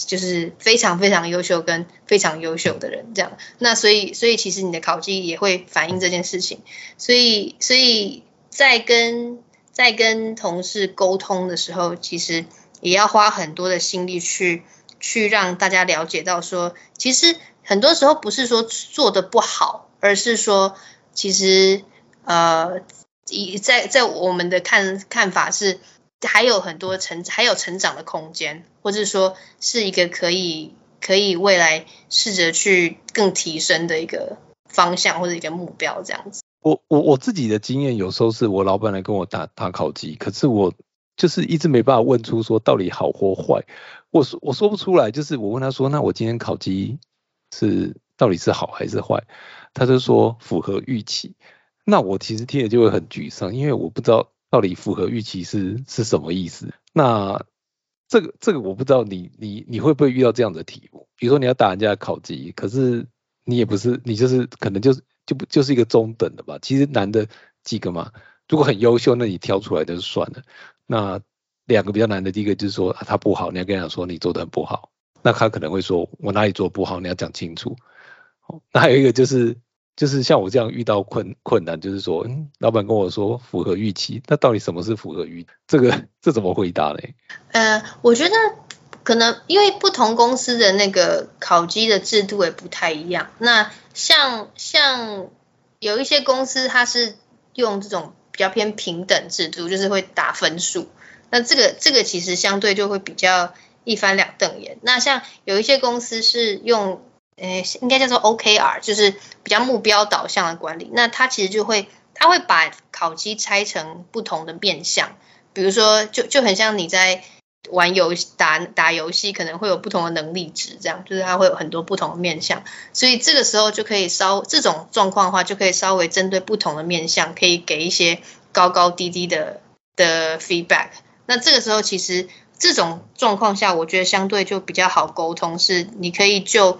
[0.06, 3.36] 就是非常非常优秀跟非常优秀的人，这样。
[3.58, 6.60] 那所以所以其实你的考绩也会反映这件事情。
[6.96, 9.38] 所以所以在跟
[9.70, 12.46] 在跟同事沟通的时候，其实
[12.80, 14.62] 也要花很多的心力去
[14.98, 20.76] 去让大家了解到，说其实很多时候不是说做的不好，而是说
[21.12, 21.82] 其实
[22.24, 22.80] 呃，
[23.28, 25.78] 以在在我们的看看法是。
[26.28, 36.42] 还有很多成还有成长的空间，或者说是一个可以可以未来试着去更提升的一个方向或者一个目标这样子。
[36.60, 40.72] 我我我自己的经验有时候是我老板来跟我打打考绩，可是我
[41.16, 43.64] 就是一直没办法问出说到底好或坏，
[44.10, 45.10] 我说我说不出来。
[45.10, 46.98] 就是我问他说，那我今天考绩
[47.52, 49.24] 是到底是好还是坏？
[49.74, 51.34] 他就说符合预期。
[51.84, 54.31] 那我其实听了就会很沮丧，因为我不知道。
[54.52, 56.74] 到底符合预期是是什么意思？
[56.92, 57.42] 那
[58.06, 61.08] 这个这个我不知道，你你你会不会遇到这样的题目？
[61.16, 63.06] 比如说你要打人家的考级，可是
[63.46, 66.58] 你也不是你就是可能就是就不就是一个中等的吧？
[66.60, 67.26] 其实难的
[67.64, 68.12] 几个嘛，
[68.46, 70.42] 如果很优秀，那你挑出来就算了。
[70.86, 71.18] 那
[71.64, 74.90] 两个比较难的，第一个就是说他不好，你要跟他说你做的很不好，
[75.22, 77.74] 那他可能会说我哪里做不好，你要讲清楚。
[78.70, 79.56] 那还有一个就是。
[79.94, 85.46] 就是像我这样遇到困困难，就是说，嗯，老板跟我说符合预期，那到底什么是符合预？
[85.66, 87.14] 这个这怎么回答嘞？
[87.52, 88.34] 呃，我觉得
[89.02, 93.28] 可能因为不同公司的那个考绩的制度也不太一样。
[93.38, 95.28] 那像像
[95.78, 97.14] 有一些公司，它是
[97.54, 100.88] 用这种比较偏平等制度，就是会打分数。
[101.28, 103.52] 那这个这个其实相对就会比较
[103.84, 104.78] 一翻两瞪眼。
[104.80, 107.02] 那像有一些公司是用。
[107.36, 109.10] 诶，应该叫做 OKR，就是
[109.42, 110.90] 比较目标导向的管理。
[110.92, 115.16] 那它其实就会，它会把考绩拆成不同的面向。
[115.52, 117.24] 比如说，就就很像你在
[117.70, 122.62] 玩游戏、打打游戏，可能会有不同的能力值，这样就是它会有很多不同的面向。
[122.92, 128.20] 所以这个时候就可以稍这种状况的话，就可以稍微针对不同的面向，可以给一些
[128.52, 129.60] 高高低低的
[129.96, 130.88] 的 feedback。
[131.26, 132.28] 那这个时候其实
[132.58, 136.78] 这种状况下，我觉得相对就比较好沟通，是你可以就。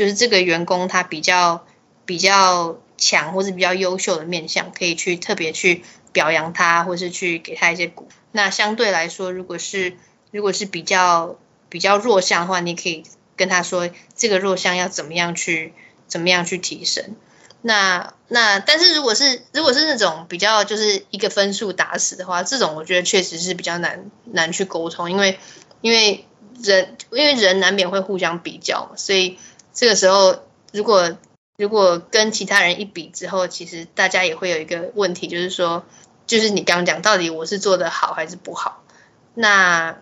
[0.00, 1.66] 就是这个员工他比较
[2.06, 5.84] 比较强或是比较优秀的面相，可以去特别去
[6.14, 8.08] 表扬他，或是去给他一些鼓。
[8.32, 9.98] 那相对来说，如果是
[10.30, 11.36] 如果是比较
[11.68, 13.04] 比较弱项的话，你可以
[13.36, 15.74] 跟他说这个弱项要怎么样去
[16.06, 17.14] 怎么样去提升。
[17.60, 25.38] 那那但是如果是如果是那种比较就是一个分数打死的话，这种我觉得确实是比较难难去沟通，因为
[25.82, 26.24] 因为
[26.62, 29.38] 人因为人难免会互相比较嘛，所以
[29.80, 30.42] 这个时候
[30.74, 31.16] 如果
[31.56, 35.86] 如果跟其他人一比之后，其实大家也会有一个问题，就是说
[36.26, 38.84] 就是你刚刚讲到底我是做的好还是不好？
[39.32, 39.96] 那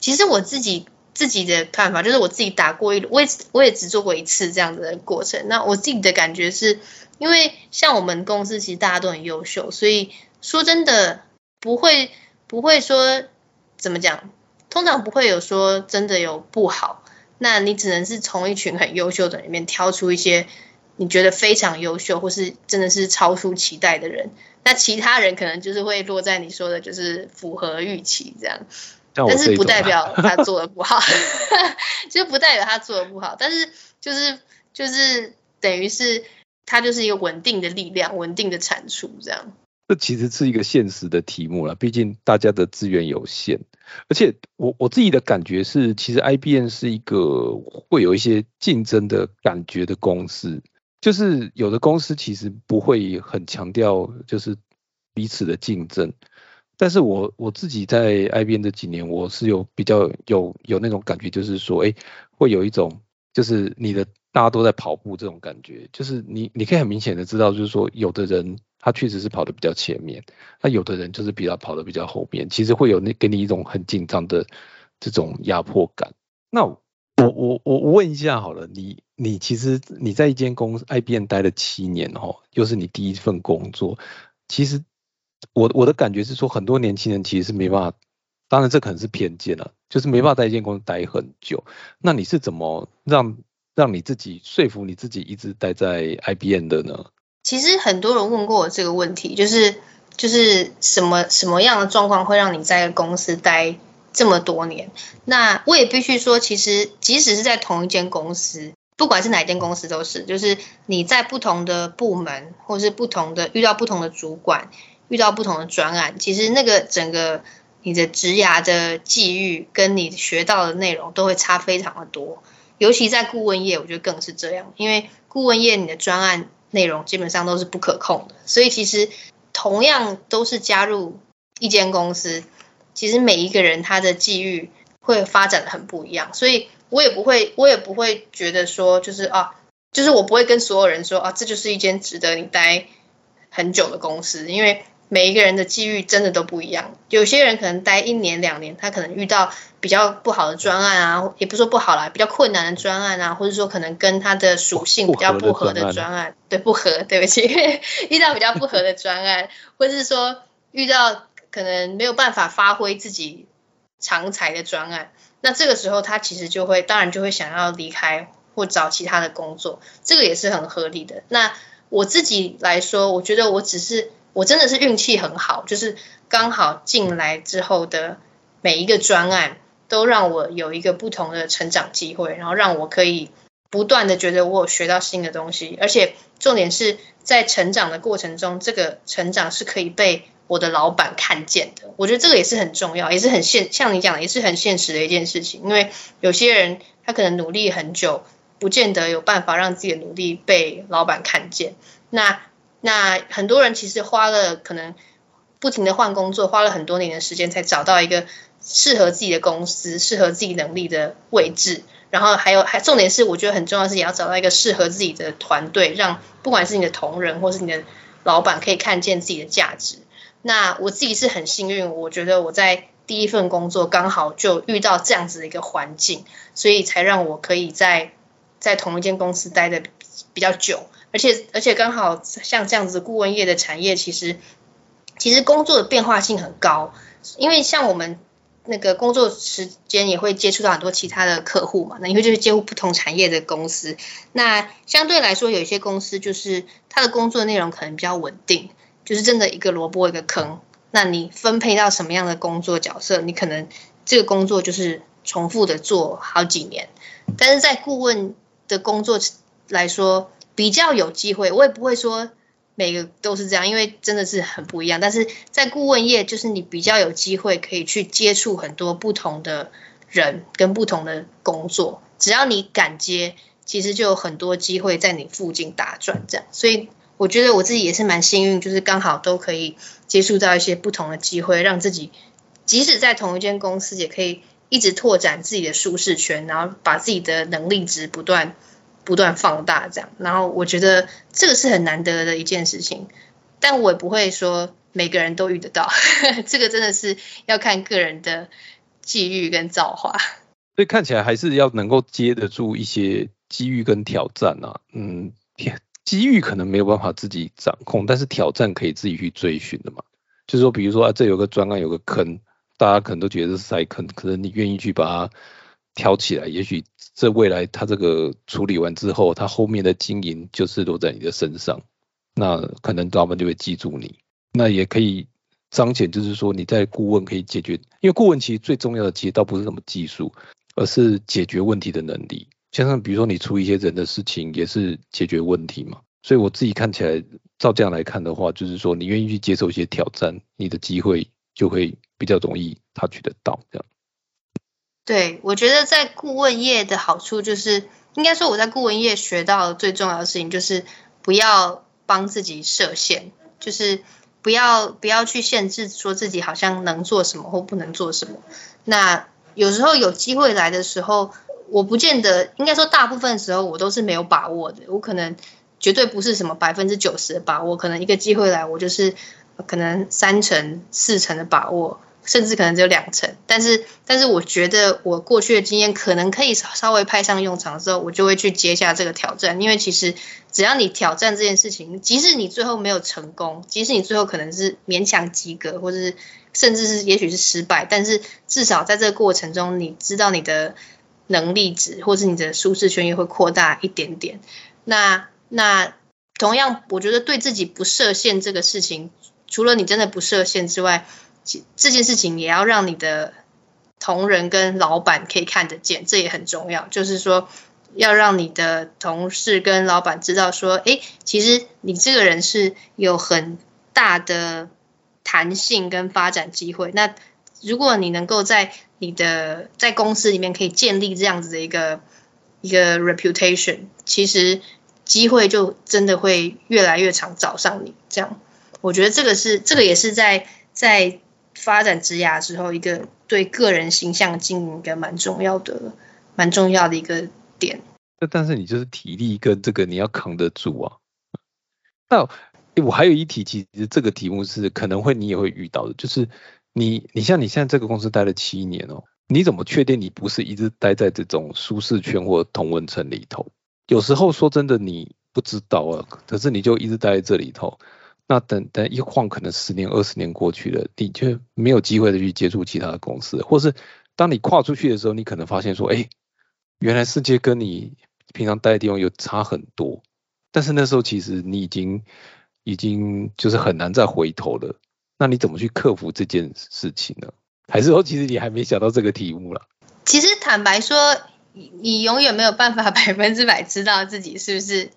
[0.00, 0.86] 其实我自己。
[1.14, 5.46] 自己的看法就是我自己打过一，我也我也只做过一次这样的过程。
[5.46, 6.80] 那我自己的感觉是，
[7.18, 10.10] 因为像我们公司其实大家都很优秀，所以
[10.40, 11.20] 说真的
[11.60, 12.10] 不会
[12.46, 13.24] 不会说
[13.76, 14.30] 怎么讲，
[14.70, 17.04] 通常不会有说真的有不好。
[17.42, 20.46] 那你只能是从一群很优秀的里面挑出一些
[20.94, 24.30] 你觉得非常优秀，或是真的是超出期待的人。
[24.62, 28.60] 那其他人可能就是会落在你说的，就是符合预期这样。
[29.14, 31.00] 但是不代表 他做的不好，
[32.10, 33.34] 就不代表他做的不好。
[33.36, 33.68] 但是
[34.00, 34.38] 就是
[34.72, 36.22] 就是等于是
[36.64, 39.52] 他就是一个稳定的力量，稳定的产出这样。
[39.88, 43.58] 这其实是一个现实的题目了，毕竟大家的资源有限。
[44.08, 47.54] 而且我我自己的感觉是，其实 IBM 是一个
[47.88, 50.62] 会有一些竞争的感觉的公司，
[51.00, 54.56] 就是有的公司其实不会很强调就是
[55.14, 56.12] 彼此的竞争。
[56.76, 61.94] 但是我我自己在 IBM 这几年，我是有比较有有那种感觉，就是说，哎，
[62.30, 63.00] 会有一种
[63.32, 70.22] 就是你的大家都在跑步这种感觉，就是你你可以很明显的知道，就是说，有的人他确实是跑得比较前面，
[70.60, 74.46] 那有的人就是比较跑得比较后面，其实会有那给你一种很紧张的
[75.00, 76.12] 这种压迫感。
[76.50, 76.82] 那我
[77.16, 83.98] 我我我问一下好了，你你其实你在一间公司 IBM 待了七年哦，又是你第一份工作，
[84.48, 84.84] 其实。
[85.54, 87.98] 我我的感觉是说，很多年轻人其实是没办法，
[88.48, 91.64] 当然这可能是偏见了，就是没办法在一间公司待很久。
[91.98, 93.38] 那你是怎么让
[93.74, 97.06] 让你自己说服你自己一直待在 IBM 的呢？
[97.42, 99.76] 其实很多人问过我这个问题，就是
[100.16, 103.76] 就是什么什么样的状况会让你在公司待
[104.12, 104.90] 这么多年？
[105.24, 114.70] 那我也必须说，其实即使是在同一间公司，不管是哪间公司都是，就是你在不同的部门或是不同的遇到不同的主管。
[115.08, 117.42] 遇到不同的专案，其实那个整个
[117.82, 122.42] 你的职涯的际遇跟你学到的内容都会差非常的多，
[122.78, 129.08] 尤其在顾问业，我觉得更是这样，因为顾问业你的专案内容基本上都是不可控的，所以其实
[129.52, 131.20] 同样都是加入
[131.60, 132.42] 一间公司，
[132.94, 134.70] 其实每一个人他的际遇
[135.00, 139.54] 会发展的很不一样，所以我也不会，我也不会觉得说就是啊，
[139.92, 142.86] 就是我不会跟所有人说啊，这就是一间值得你待
[143.50, 144.84] 很久的公司，因为。
[145.12, 157.42] 每一个人的机遇真的都不一样，有些人可能待一年两年，他可能遇到比较不好的专案啊，也不说不好啦，比较困难的专案啊，或者说可能跟他的属性比较不合的专案，对不合，对不起，
[158.08, 163.44] 遇到比较不合的专案，或者是说遇到可能没有办法发挥自己
[163.98, 171.22] 长才的专案，那这个时候他其实就会，当然就会想要离开或找其他的工作，这个也是很合理的。
[171.28, 171.52] 那
[171.90, 174.10] 我自己来说，我觉得我只是。
[174.32, 175.96] 我真的是运气很好，就是
[176.28, 178.18] 刚好进来之后的
[178.60, 179.58] 每一个专案
[179.88, 183.30] 都让我有一个不同的成长机会，然后让我可以
[183.70, 191.90] 不断的觉得我有学到新的东西，而且重点是在成长的过程中，这个成长是可以被我的老板看见的。
[191.96, 195.62] 我觉得这个也是很重要，也是很现像你讲的，也是很现实的一件事情。
[195.62, 198.24] 因为有些人他可能努力很久，
[198.58, 201.74] 不见得有办法让自己的努力被老板看见。
[202.10, 202.40] 那
[202.82, 204.94] 那很多人其实花了可能
[205.58, 208.26] 不停的换工作，花了很多年的时间才找到一个
[208.60, 211.82] 适合自己的公司、适合自己能力的位置。
[212.10, 217.84] 然后还有还重点是，我觉得很重要是也要找到一个适合自己的团队，让不管是你的同仁或是你的
[218.24, 219.96] 老板可以看见自己的价值。
[220.42, 226.24] 那我自己是很幸运，我觉得我在第一份工作刚好就遇到这样子的一个环境，
[226.54, 228.12] 所以才让我可以在
[228.58, 229.82] 在同一间公司待的
[230.34, 230.86] 比较久。
[231.12, 234.38] 而且而且刚好像这样子顾问业的产业，其实
[235.18, 236.92] 其实工作的变化性很高，
[237.36, 238.18] 因为像我们
[238.64, 243.96] 那个工作时间也会接触到很多其他的客户嘛，那因为就是接触不同产业的公司。
[244.32, 248.70] 那相对来说，有一些公司就是它的工作内容可能比较稳定，
[249.04, 250.60] 就是真的一个萝卜一个坑。
[250.92, 253.68] 那你分配到什么样的工作角色，你可能
[254.04, 256.88] 这个工作就是重复的做好几年。
[257.36, 258.34] 但是在顾问
[258.68, 259.18] 的工作
[259.68, 262.30] 来说比较有机会，我也不会说
[262.74, 265.00] 每个都是这样，因为真的是很不一样。
[265.00, 269.70] 但是在顾问业，就是你比较有机会可以去接触很多不同的
[270.08, 273.34] 人跟不同的工作，只要你敢接，
[273.64, 276.24] 其实就有很多机会在你附近打转。
[276.28, 279.76] 这样，所以我觉得我自己也是蛮幸运，就是刚好都可以
[280.06, 282.10] 接触到一些不同的机会，让自己
[282.66, 284.42] 即使在同一间公司也可以。
[284.68, 288.56] 一直拓展自己的舒适圈，然后把自己的能力值不断
[289.04, 290.10] 不断放大，这样。
[290.18, 293.08] 然后我觉得这个是很难得的一件事情，
[293.60, 295.88] 但我也不会说每个人都遇得到，
[296.46, 298.48] 这个真的是要看个人的
[299.00, 300.18] 际遇跟造化。
[300.74, 304.80] 所以看起来还是要能够接得住一些机遇跟挑战啊。
[304.92, 305.32] 嗯，
[306.04, 310.02] 机遇可能没有办法自己掌控，但是挑战可以自己去追寻的嘛。
[310.46, 312.40] 就是说，比如说啊，这有个专案，有个坑。
[312.78, 315.34] 大家可能都觉得是塞坑，可能你愿意去把它
[315.94, 316.82] 挑起来，也许
[317.14, 321.82] 这未来它这个处理完之后，它后面的经营就是落在你的身上，
[322.34, 324.18] 那可能老板就会记住你。
[324.52, 325.26] 那也可以
[325.70, 330.32] 彰显，就是说你在顾问可以解决，因为顾问其实最重要的其实倒不是什么技术，
[330.74, 332.48] 而是解决问题的能力。
[332.72, 336.00] 像比如说你出一些人的事情，也是解决问题嘛。
[336.22, 337.22] 所以我自己看起来，
[337.58, 341.94] 照这样来看的话，就是说你愿意去接受一些挑战，你的机会就会。
[342.18, 343.84] 比较容易他取得到这样。
[345.04, 350.84] 对，我觉得在顾问业的好处就是，应该说我在顾问业学到最重要的事情就是
[351.22, 354.02] 不要帮自己设限，就是
[354.42, 358.36] 不要不要去限制说自己好像能做什么或不能做什么。
[358.84, 361.32] 那有时候有机会来的时候，
[361.68, 364.82] 我不见得，应该说大部分时候我都是没有把握的。
[364.86, 365.34] 我可能
[365.80, 369.14] 绝对不是什么百分之九十的把握，可能一个机会来，我就是
[369.66, 372.00] 可能三成四成的把握。
[372.24, 379.60] 甚至可能只有两成，但是但是我觉得我过去的经验可能可以稍微派上用场的时候，我就会去接下这个挑战。
[379.60, 380.14] 因为其实
[380.52, 386.14] 只要你挑战这件事情，即使你最后没有成功，即使你最后可能是勉强及格，或者是
[386.52, 390.76] 甚至是也许是失败，但是至少在这个过程中，你知道你的
[391.26, 394.38] 能力值，或是你的舒适圈也会扩大一点点。
[394.84, 395.94] 那那
[396.38, 399.10] 同样，我觉得对自己不设限这个事情，
[399.48, 401.06] 除了你真的不设限之外，
[401.76, 403.34] 这件事情也要让你的
[403.98, 406.88] 同仁跟老板可以看得见，这也很重要。
[406.88, 407.48] 就是说，
[407.94, 413.58] 要让你的同事跟老板知道说，哎，其实你这个人是有很
[413.92, 414.70] 大的
[415.22, 416.90] 弹性跟发展机会。
[416.94, 417.14] 那
[417.60, 422.00] 如果你能够在你的在公司里面可以建立这样子的一个
[422.60, 424.60] 一个 reputation，其实
[425.04, 427.94] 机会就真的会越来越常找上你。
[428.08, 428.40] 这样，
[428.80, 431.20] 我觉得这个是这个也是在在。
[431.54, 435.92] 发展职涯之后，一个对个人形象经营一个蛮重要的、
[436.34, 437.28] 蛮重要的一个
[437.58, 437.80] 点。
[438.20, 440.96] 那但是你就是体力跟这个你要扛得住啊。
[442.08, 442.28] 那
[442.82, 446.28] 我还有一题，其实这个题目是可能会你也会遇到的，就是
[446.72, 453.46] 你你像你现在这个公司待了七年哦，你怎么确定你不是一直待在这种舒适圈或同温层里头？
[453.88, 457.78] 有时候说真的，你不知道啊，可是你就一直待在这里头。
[458.28, 463.74] 那等等一晃，可能十年、二十年过去了，你就没有机会的去接触其他的公司，或是
[464.16, 466.08] 当你跨出去的时候，你可能发现说，哎，
[466.78, 467.94] 原来世界跟你
[468.32, 470.02] 平常待的地方有差很多。
[470.50, 472.02] 但是那时候其实你已经
[472.62, 474.78] 已经就是很难再回头了。
[475.18, 477.32] 那你怎么去克服这件事情呢？
[477.68, 479.62] 还是说其实你还没想到这个题目了？
[480.04, 481.16] 其实坦白说，
[481.52, 484.90] 你永远没有办法 百分之百知道自己是不是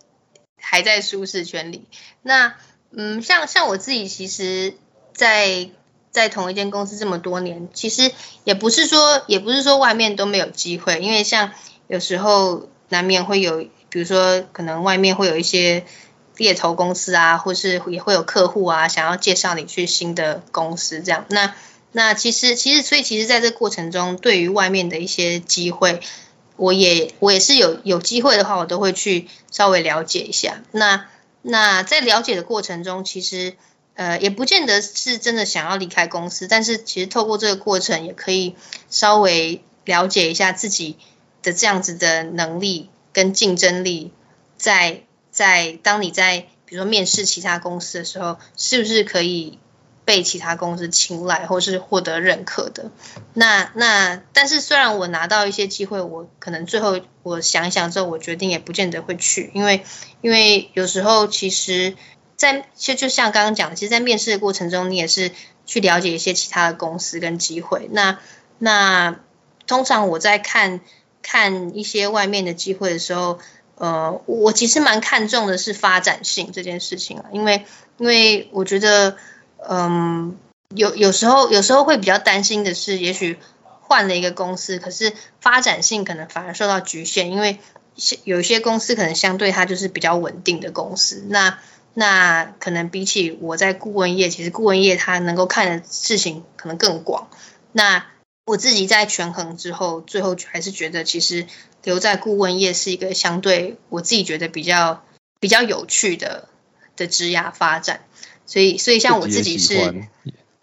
[0.58, 1.86] 还在舒适圈里。
[2.22, 2.56] 那
[2.98, 4.74] 嗯，像像我自己，其实，
[5.14, 5.70] 在
[6.12, 8.12] 在同一间公司这么多年，其实
[8.46, 11.52] 也不是说也不是说外面都没有机会，因为像
[11.88, 15.84] 有时候难免会有，比如说可能外面会有一些
[16.38, 21.26] 猎头公司啊，或是也会有客户啊，想要介绍你去新的公司这样。
[21.30, 21.54] 那
[21.92, 26.00] 那其实其实所以其实在这过程中，对于外面的一些机会，
[26.56, 30.62] 我也我也是有有机会的话，我都会去稍微了解一下。
[30.72, 31.08] 那
[31.48, 33.54] 那在了解的过程中，其实
[33.94, 38.56] 呃也不见得是真的想要离开公司，但是其实透过这个过程，也可以
[38.90, 40.98] 稍微了解一下自己
[41.44, 44.12] 的这样子的能力跟竞争力，
[44.58, 49.60] 在在当你在比如说面试其他公司的时候，是不是可以
[50.06, 52.92] 被其他公司青睐或是获得认可的？
[53.34, 59.84] 那那但是虽然我拿到一些机会，我可能最后我想想之后，我决定也不见得会去，因为。
[60.22, 61.96] 因为有时候，其实，
[62.36, 65.30] 在就就像刚刚讲的，其实，在面试的过程中，你也是
[65.68, 67.88] 去了解一些其他的公司跟机会。
[67.92, 68.18] 那
[68.58, 69.20] 那
[69.68, 70.80] 通常我在看
[71.22, 73.38] 看一些外面的机会的时候，
[73.76, 77.64] 呃，我其实蛮看重的是发展性这件事情啊，因为
[78.00, 79.18] 因为我觉得，
[79.70, 80.38] 嗯，
[80.70, 83.38] 有有时候有时候会比较担心的是，也许
[83.82, 87.60] 换了一个公司，可是发展性可能反而受到局限，因为
[88.24, 91.60] 有些公司可能相对它就是比较稳定的公司，那
[91.94, 97.30] 那可能比起我在顾问业，其实顾问业它能够看的事情可能更广，
[97.72, 98.06] 那。
[98.48, 101.48] 我自己在权衡之后，最后还是觉得其实
[101.84, 105.04] 留在顾问业是一个相对我自己觉得比较
[105.40, 106.48] 比较有趣的
[106.96, 108.02] 的职涯发展。
[108.46, 110.08] 所以，所以像我自己是，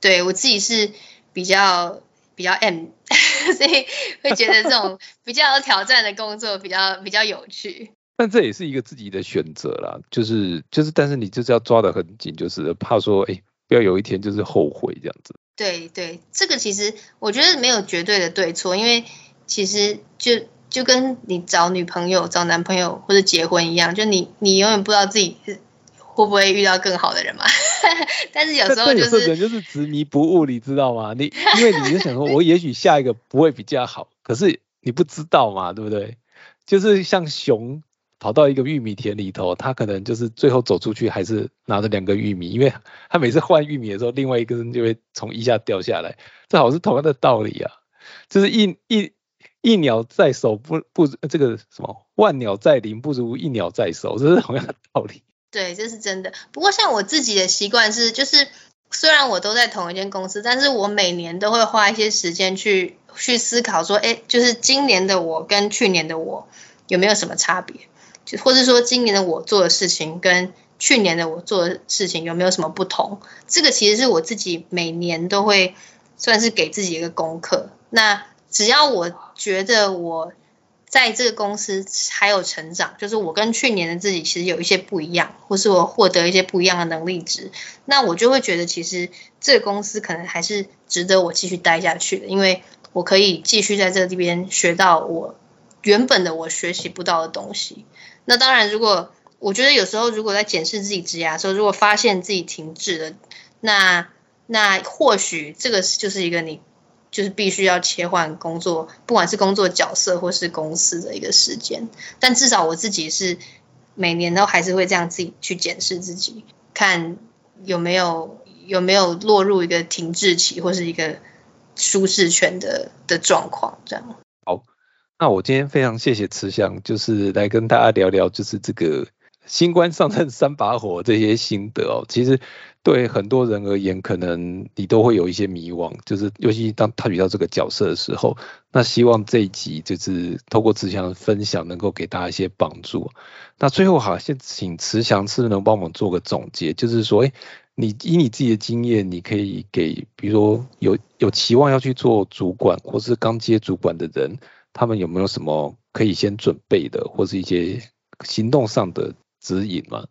[0.01, 0.91] 对我自己是
[1.33, 2.01] 比较
[2.35, 2.87] 比较 M，
[3.57, 3.87] 所以
[4.23, 7.93] 会觉得这种比较有挑战的工作比较比较有趣。
[8.17, 15.35] 但这也是一个自己的选择啦，就是就是，但是你就是要抓得很紧，就是怕说，哎，不要有一天就是后悔这样子。
[15.57, 19.05] 对对，这个其实我觉得没有绝对的对错，因为
[19.47, 25.37] 其实就就跟你找女朋友、找男朋友或者结婚一样，就你你永远不知道自己
[25.99, 27.45] 会不会遇到更好的人嘛。
[28.33, 31.15] 但是有时候就是人就是执迷不悟，你知道吗？
[31.17, 36.17] 你因为你就想说，我也许下一个不会比较好，可是你不知道嘛，对不对？
[36.67, 37.83] 就是像熊。
[38.23, 42.73] 跑到一个玉米田里头，它可能就是最后走出去还是拿着两个玉米，因为
[43.11, 46.17] 它每次换玉米的时候，另外一个人就会从一下掉下来，
[46.49, 47.73] 这好像是同样的道理啊，
[48.29, 49.11] 就是一一
[49.61, 55.25] 一鸟在手不不这个什么万鸟在林不如一鸟在手，这是同样的道理。
[55.53, 56.33] 对，这是真的。
[56.51, 58.49] 不过像我自己的习惯是，就是
[58.91, 66.49] 虽然我都在同一间公司，但是我每年都会花一些时间去去思考说，哎，就是今年的我跟去年的我
[66.89, 67.77] 有没有什么差别。
[68.25, 73.21] 就或者说，今年的我做的事情跟去年的我做的事情有没有什么不同？
[73.47, 75.75] 这个其实是我自己每年都会
[76.17, 77.69] 算是给自己一个功课。
[77.91, 80.33] 那只要我觉得我
[80.93, 87.51] 在这个公司还有成长，就是我跟去年的自己其实有一些不一样，或是我获得一些不一样的能力值，
[87.87, 89.09] 那我就会觉得其实
[89.41, 92.63] 这个公司可能还是值得我继续待下去的，因为
[92.93, 95.35] 我可以继续在这边学到我
[95.81, 97.87] 原本的我学习不到的东西。
[98.27, 103.17] 那当然，如果我觉得有时候如果在检视自己职涯的时候，如果发现自己停滞了，
[103.61, 104.09] 那
[104.47, 106.61] 那或许这个就是一个你
[107.13, 111.89] 就是必须要切换工作，不管是工作角色或是公司的一个时间。
[112.19, 113.39] 但至少我自己是
[113.95, 116.45] 每年都还是会这样自己去检视自己，
[116.75, 117.19] 看
[117.65, 121.19] 有没有有没有落入一个停滞期或是一个
[121.77, 124.17] 舒适圈的的状况，这样。
[124.47, 124.63] 好
[125.19, 129.07] 那我今天非常谢谢慈祥，就是来跟大家聊聊，就是这个
[129.47, 132.05] 新官上任三把火这些心得哦。
[132.09, 132.41] 其实
[132.83, 138.37] 对很多人而言，可能你都会有一些迷惘，就是尤其当他遇到这个角色的时候。
[138.73, 143.11] 那希望这一集就是透过慈祥的分享，能够给大家一些帮助。
[143.59, 147.33] 那最后好，先请慈祥是能帮我们做个总结，就是说，哎，
[147.75, 154.39] 你以你自己的经验，你可以给，比如说有有期望要去做主管，或是刚接主管的人。
[154.75, 157.79] 他们有没有什么可以先准备的，或是一些
[158.25, 159.13] 行动上的
[159.43, 160.05] 指引吗？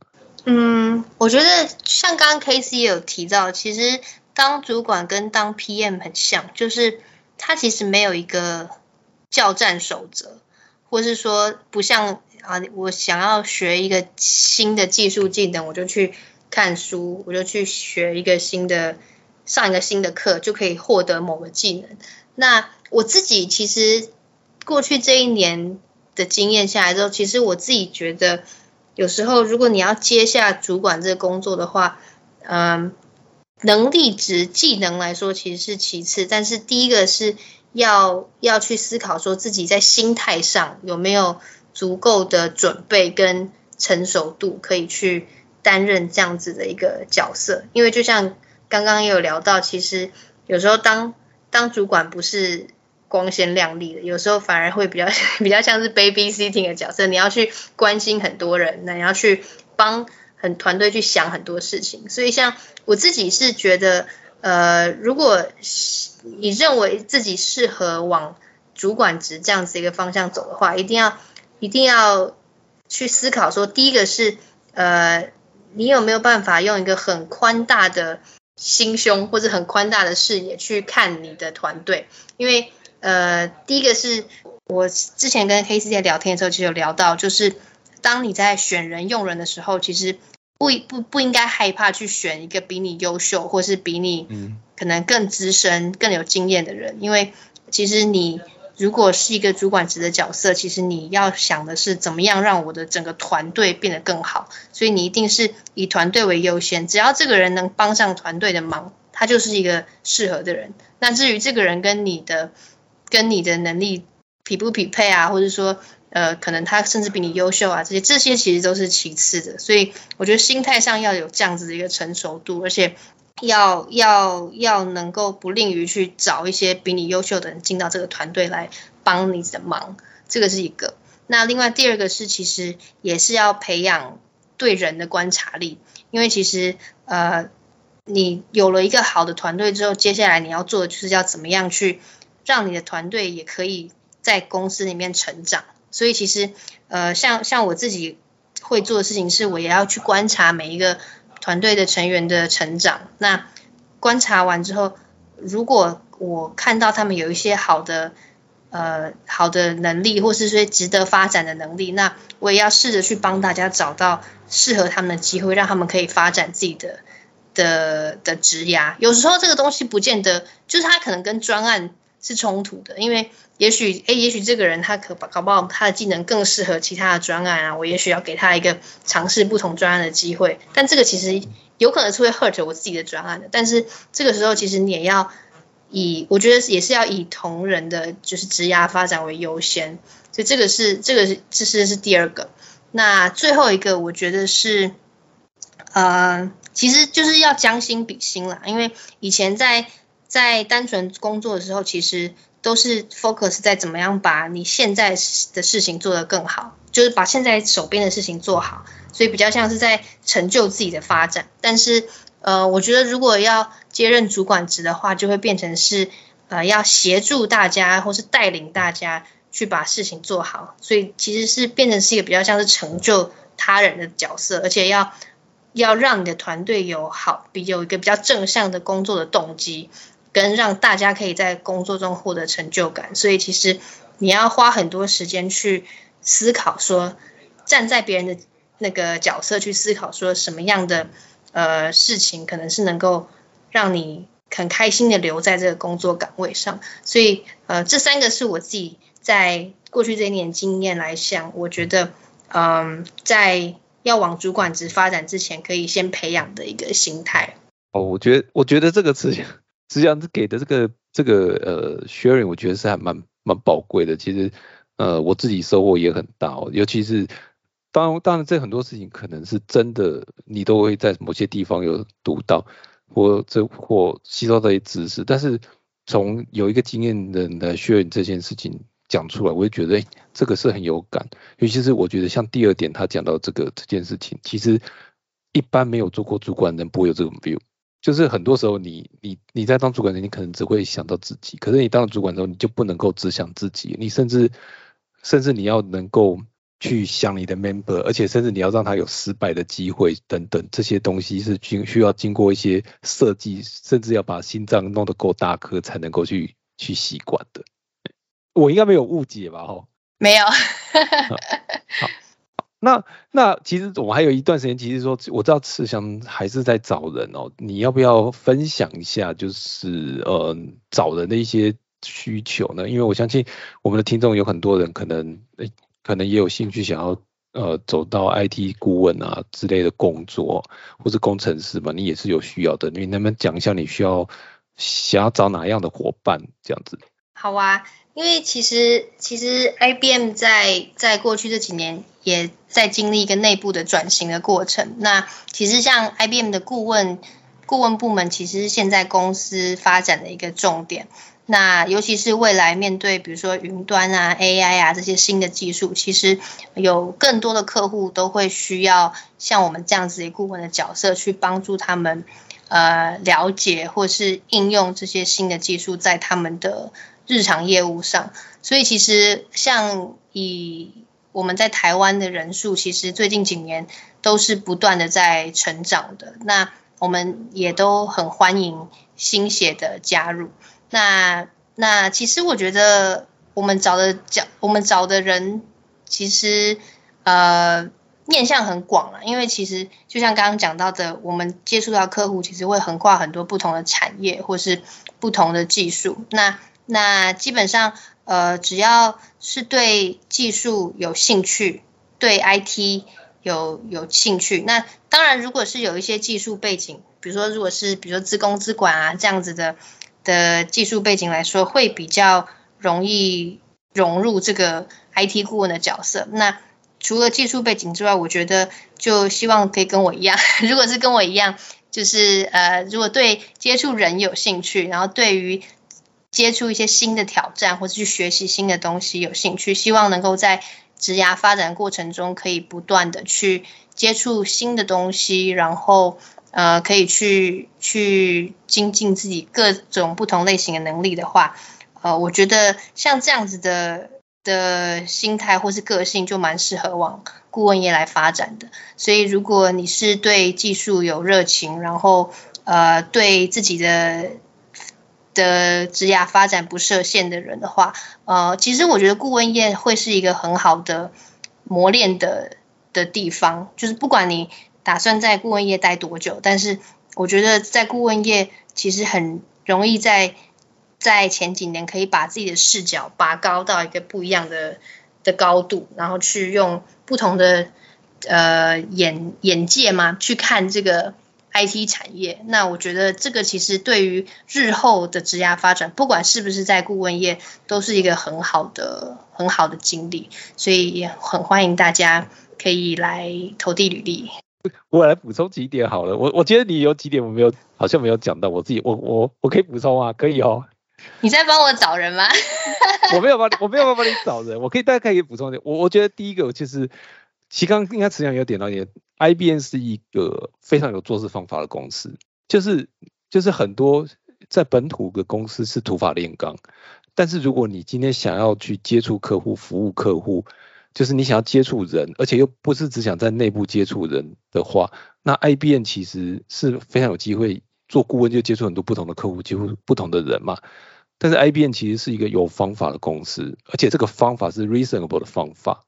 [0.46, 4.02] 嗯，我觉得像刚刚 K C 也有提到，其实
[4.34, 7.00] 当主管跟当 P M 很像，就是
[7.38, 8.70] 他其实没有一个
[9.30, 10.40] 教战守则，
[10.90, 16.14] 或是说不像啊，我想要学一个新的技术技能，我就去
[16.50, 18.98] 看书，我就去学一个新的
[19.46, 21.98] 上一个新的课，就可以获得某个技能。
[22.36, 24.10] 那我自己其实。
[24.64, 25.80] 过去这一年
[26.14, 28.44] 的经验下来之后，其实我自己觉得，
[28.96, 32.00] 有时候如果你要接下主管这个工作的话，
[32.44, 32.94] 嗯，
[33.62, 37.36] 能力值、技能来说其实是其次，但是第一个是
[37.74, 41.40] 要要去思考说自己在心态上有没有
[41.74, 45.28] 足够的准备跟成熟度，可以去
[45.62, 47.64] 担任这样子的一个角色。
[47.74, 48.36] 因为就像
[48.70, 50.12] 刚刚也有聊到，其实
[50.48, 51.14] 有时候当
[51.50, 52.68] 当主管不是。
[53.12, 55.06] 光鲜亮丽的，有时候反而会比较
[55.40, 57.08] 比较像是 baby sitting 的角色。
[57.08, 59.44] 你要去关心很多人，那你要去
[59.76, 60.08] 帮
[60.38, 62.10] 很团队去想很多事情。
[62.10, 62.56] 所以像
[62.86, 64.08] 我自己是觉得，
[64.40, 65.46] 呃，如果
[66.24, 68.38] 你认为自己适合往
[68.74, 71.18] 主管职这样子一个方向走的话，一定要
[71.60, 72.38] 一定要
[72.88, 74.38] 去思考说，第一个是
[74.74, 75.32] 呃，
[75.74, 78.22] 你有没有办法用一个很宽大的
[78.56, 82.08] 心胸或者很宽大的视野去看你的团队，
[82.38, 82.72] 因为。
[83.02, 84.26] 呃，第一个是
[84.68, 87.56] 我之前跟黑 C 在聊天的时候，其实有聊到，就是
[88.02, 90.18] 当你在选人用人的时候，其实
[90.58, 97.34] 不不不应该害怕去选一个比你优秀，或是比你可能更资深、更有经验的人，因为
[97.70, 98.40] 其实你
[98.78, 106.88] 如果是一个主管职的角色，其实你要想的是怎么样让我的整个团队变得更好，所以你一定是以团队为优先。
[106.88, 110.74] 只要这个人能帮上团队的忙，他就是一个适合的人。
[111.00, 112.52] 那至于这个人跟你的
[113.12, 114.04] 跟你的能力
[114.44, 115.78] 匹不匹配啊，或者说
[116.10, 119.60] 呃，可能他甚至比你优秀啊，这些这些其实都是其次的。
[119.60, 122.96] 所以我觉得心态上要有这样子的一个成熟度，而且。
[123.42, 128.70] 要要要能够不吝于去找一些比你优秀的人进到这个团队来
[129.04, 129.98] 帮你的忙，
[130.30, 130.94] 这个是一个。
[131.26, 134.20] 那另外第二个是，其实也是要培养
[134.58, 135.80] 对人的观察力，
[136.12, 137.50] 因为其实呃，
[138.06, 142.00] 你有了一个好的团队之后，接下来你要做的就是要怎么样去
[142.46, 145.64] 让你的团队也可以在公司里面成长。
[145.92, 146.52] 所以其实
[146.88, 148.18] 呃，像像我自己
[148.62, 150.98] 会做的事情是，我也要去观察每一个。
[151.44, 153.48] 团队的成员的成长，那
[154.00, 154.96] 观察完之后，
[155.38, 158.12] 如果我看到他们有一些好的
[158.70, 164.22] 呃好的能力，或是说值得发展的能力，那我也要试着去帮大家找到
[164.52, 167.00] 适合他们的机会，让他们可以发展自己的
[167.56, 168.94] 的的职涯。
[169.00, 173.32] 有时候这个东西不见得就是他可能跟专案是冲突的，因为。
[173.58, 180.60] 也许，哎，也许这个人他可搞不好他的技能更适合其他的专案啊，我也许要给他一个尝试不同专案的机会。
[180.74, 181.48] 但这个其实
[181.78, 183.50] 有可能是会 hurt 我自己的专案的。
[183.52, 185.30] 但是这个时候其实你也要
[185.92, 190.00] 以，我觉得也是要以同仁的就是职涯发展为优先。
[190.32, 192.50] 所以这个是这个是这是是第二个。
[192.92, 194.90] 那最后一个我觉得是，
[195.94, 199.86] 呃，其实就是要将心比心啦，因为以前在
[200.32, 202.34] 在单纯工作的时候，其实。
[202.64, 205.16] 都是 focus 在怎么样把你现在的
[205.64, 211.48] 事情做得更好，就是把现在手边的事情做好，所以比较像是在成就自己的发展。
[211.60, 212.08] 但是，
[212.42, 216.12] 呃，我觉得如果要接任主管职的话，就会变成是
[216.50, 225.12] 呃要协助大家或是带领大家去把事情做好，所以其实是变成是一个比较像是成就他人的角色，而且要
[225.74, 229.90] 要让你的团队有好，比有一个比较正向的工作的动机。
[230.34, 233.80] 跟让大家可以在工作中获得成就感，所以其实
[234.18, 235.86] 你要花很多时间去
[236.22, 237.18] 思考，说
[237.66, 238.38] 站在别人的
[238.78, 241.10] 那个角色去思考，说什么样的
[241.52, 243.28] 呃事情可能是能够
[243.72, 246.80] 让你很开心的留在这个工作岗位上。
[247.04, 252.14] 所以呃，这三个是我自己在过去这一年经验来想，我觉得
[252.48, 257.56] 嗯，在要往主管职发展之前，可以先培养的一个心态。
[257.92, 259.36] 哦，我觉得我觉得这个词。
[259.92, 261.36] 实际上，给的这个这个
[261.66, 264.16] 呃 sharing，我觉得是还蛮蛮宝贵的。
[264.16, 264.50] 其实，
[264.96, 266.70] 呃，我自己收获也很大哦。
[266.72, 267.28] 尤其是
[267.92, 272.66] 当当然，这很多事情可能是真的，你都会在某些地方有读到
[273.06, 275.26] 或这或吸收到一些知识。
[275.26, 275.60] 但是
[276.06, 278.80] 从有一个经验人来 share 这件事情
[279.10, 281.28] 讲出来，我就觉得，哎，这个是很有感。
[281.58, 284.80] 尤其是我觉得，像第二点他讲到这个这件事情，其实
[285.52, 287.60] 一般没有做过主管人不会有这种 view。
[288.02, 291.58] 就是很多时候，你你你在当主管的，你可能只会想到自己。
[291.58, 294.50] 可是你当了主管之后，你就不能够只想自己，你甚至
[295.22, 296.40] 甚至你要能够
[296.80, 307.64] 去想你的 member，而且甚至你要让他有失败的机会等等，这些东西是经需要经过一些设计，甚至要把心脏弄得够大颗才能够去去习惯的。
[308.54, 309.68] 我应该没有误解吧？
[309.68, 309.86] 哈，
[310.18, 310.46] 没有。
[310.46, 310.52] 好。
[312.84, 320.58] 那那其实我还有一段时间，其实说我知道赤香还是在找人哦，你要不要分享一下，就是呃
[320.90, 322.90] 找人的一些需求呢？
[322.90, 323.46] 因为我相信
[323.84, 325.40] 我们的听众有很多人可能
[326.04, 327.22] 可能也有兴趣想要
[327.54, 330.66] 呃走到 IT 顾问啊之类的工作，
[330.98, 334.28] 或是工程师嘛，你也是有需要的，你能不能讲一下你需要
[334.76, 336.98] 想要找哪样的伙伴这样子？
[337.36, 337.84] 好啊。
[338.14, 344.96] 因为其实其实 IBM 在在过去这几年也在经历一个内部的转型的过程。
[344.98, 347.20] 那其实像 IBM 的顾问
[347.66, 351.08] 顾问部门，其实是现在公司发展的一个重点。
[351.46, 356.38] 那尤其是未来面对比如说云端啊、AI 啊这些新的技术，其实
[356.76, 362.26] 有更多的客户都会需要像我们这样子的顾问的角色去帮助他们
[362.68, 366.92] 呃了解或是应用这些新的技术在他们的。
[367.28, 370.92] 日常业务上，所以其实像以
[371.32, 373.88] 我们在台湾的人数，其实最近几年
[374.22, 376.34] 都是不断的在成长的。
[376.44, 380.50] 那我们也都很欢迎新血的加入。
[380.90, 385.62] 那那其实我觉得我们找的讲，我们找的人
[386.06, 386.78] 其实
[387.24, 387.90] 呃
[388.26, 394.82] 面向很广了，因为其实就像刚刚讲到的，我们接触到客户其实会横跨很多不同的产业或是
[395.20, 396.26] 不同的技术。
[396.30, 397.94] 那那基本上，
[398.26, 401.84] 呃，只要是对技术有兴趣，
[402.20, 403.04] 对 IT
[403.44, 409.76] 有有兴趣，那当然如果是有一些技术背景，比如说如果是比如说资工资管啊这样子的
[410.24, 413.60] 的技术背景来说，会比较容易
[413.94, 416.28] 融入这个 IT 顾问的角色。
[416.32, 416.60] 那
[417.00, 421.58] 除了技术背景之外，我觉得就希望可以跟我一样， 如果是跟我一样，
[421.90, 425.64] 就是呃，如果对接触人有兴趣，然后对于
[426.32, 430.64] 接触一些新的挑战或者去学习新的东西有兴趣，希望能够在
[430.98, 433.64] 职涯发展过程中可以不断的去
[433.94, 436.18] 接触新的东西，然后
[436.52, 441.56] 呃，可以去去精进自己各种不同类型的能力的话，
[442.02, 444.10] 呃，我觉得像这样子的。
[444.44, 454.32] 的心态或是个性就蛮适合往顾问业来发展的，所以如果你是对技术有热情，然后呃对自己的
[455.34, 457.94] 的职业发展不设限的人的话，
[458.26, 461.12] 呃，其实我觉得顾问业会是一个很好的
[461.64, 462.58] 磨练的
[462.94, 464.50] 的地方，就是不管你
[464.84, 466.80] 打算在顾问业待多久，但是
[467.16, 470.36] 我觉得在顾问业其实很容易在。
[471.04, 474.78] 在前几年，可以把自己的视角拔高到一个不一样的
[475.24, 477.70] 的高度，然后去用不同的
[478.28, 481.16] 呃眼眼界嘛，去看这个
[481.54, 482.42] IT 产业。
[482.46, 490.30] 那我觉得这个其实对于日后的职涯发展，不管是不是在顾问业，都是一个很好的很好的经历。
[490.56, 492.30] 所以也很欢迎大家
[492.62, 494.30] 可以来投递履历。
[494.90, 500.66] 我来补充几点好了，我我觉得你有几点我没有，好像没有讲到，我自己我我我可以补充啊，可以哦。
[501.22, 502.28] 你在帮我找人吗？
[503.16, 504.62] 我没有帮你，我没有帮你找人。
[504.62, 505.62] 我可以大概可以补充一点。
[505.66, 506.92] 我我觉得第一个就是，
[507.52, 508.88] 其刚应该实际上有点到一点
[509.18, 512.90] ，IBM 是一个非常有做事方法的公司，就是
[513.30, 514.08] 就是很多
[514.50, 516.56] 在本土的公司是土法炼钢，
[517.14, 520.46] 但是如果你今天想要去接触客户、服务客户，
[520.94, 524.92] 就是你想要接触人，而且又不是只想在内部接触人的话，
[525.22, 530.58] 那 IBM 其实是非常有机会做顾问，就接触很多不同的客户，几乎不同的人嘛。
[531.18, 535.84] 但是 IBM 其实是一个有方法的公司，而且这个方法是 reasonable 的方法，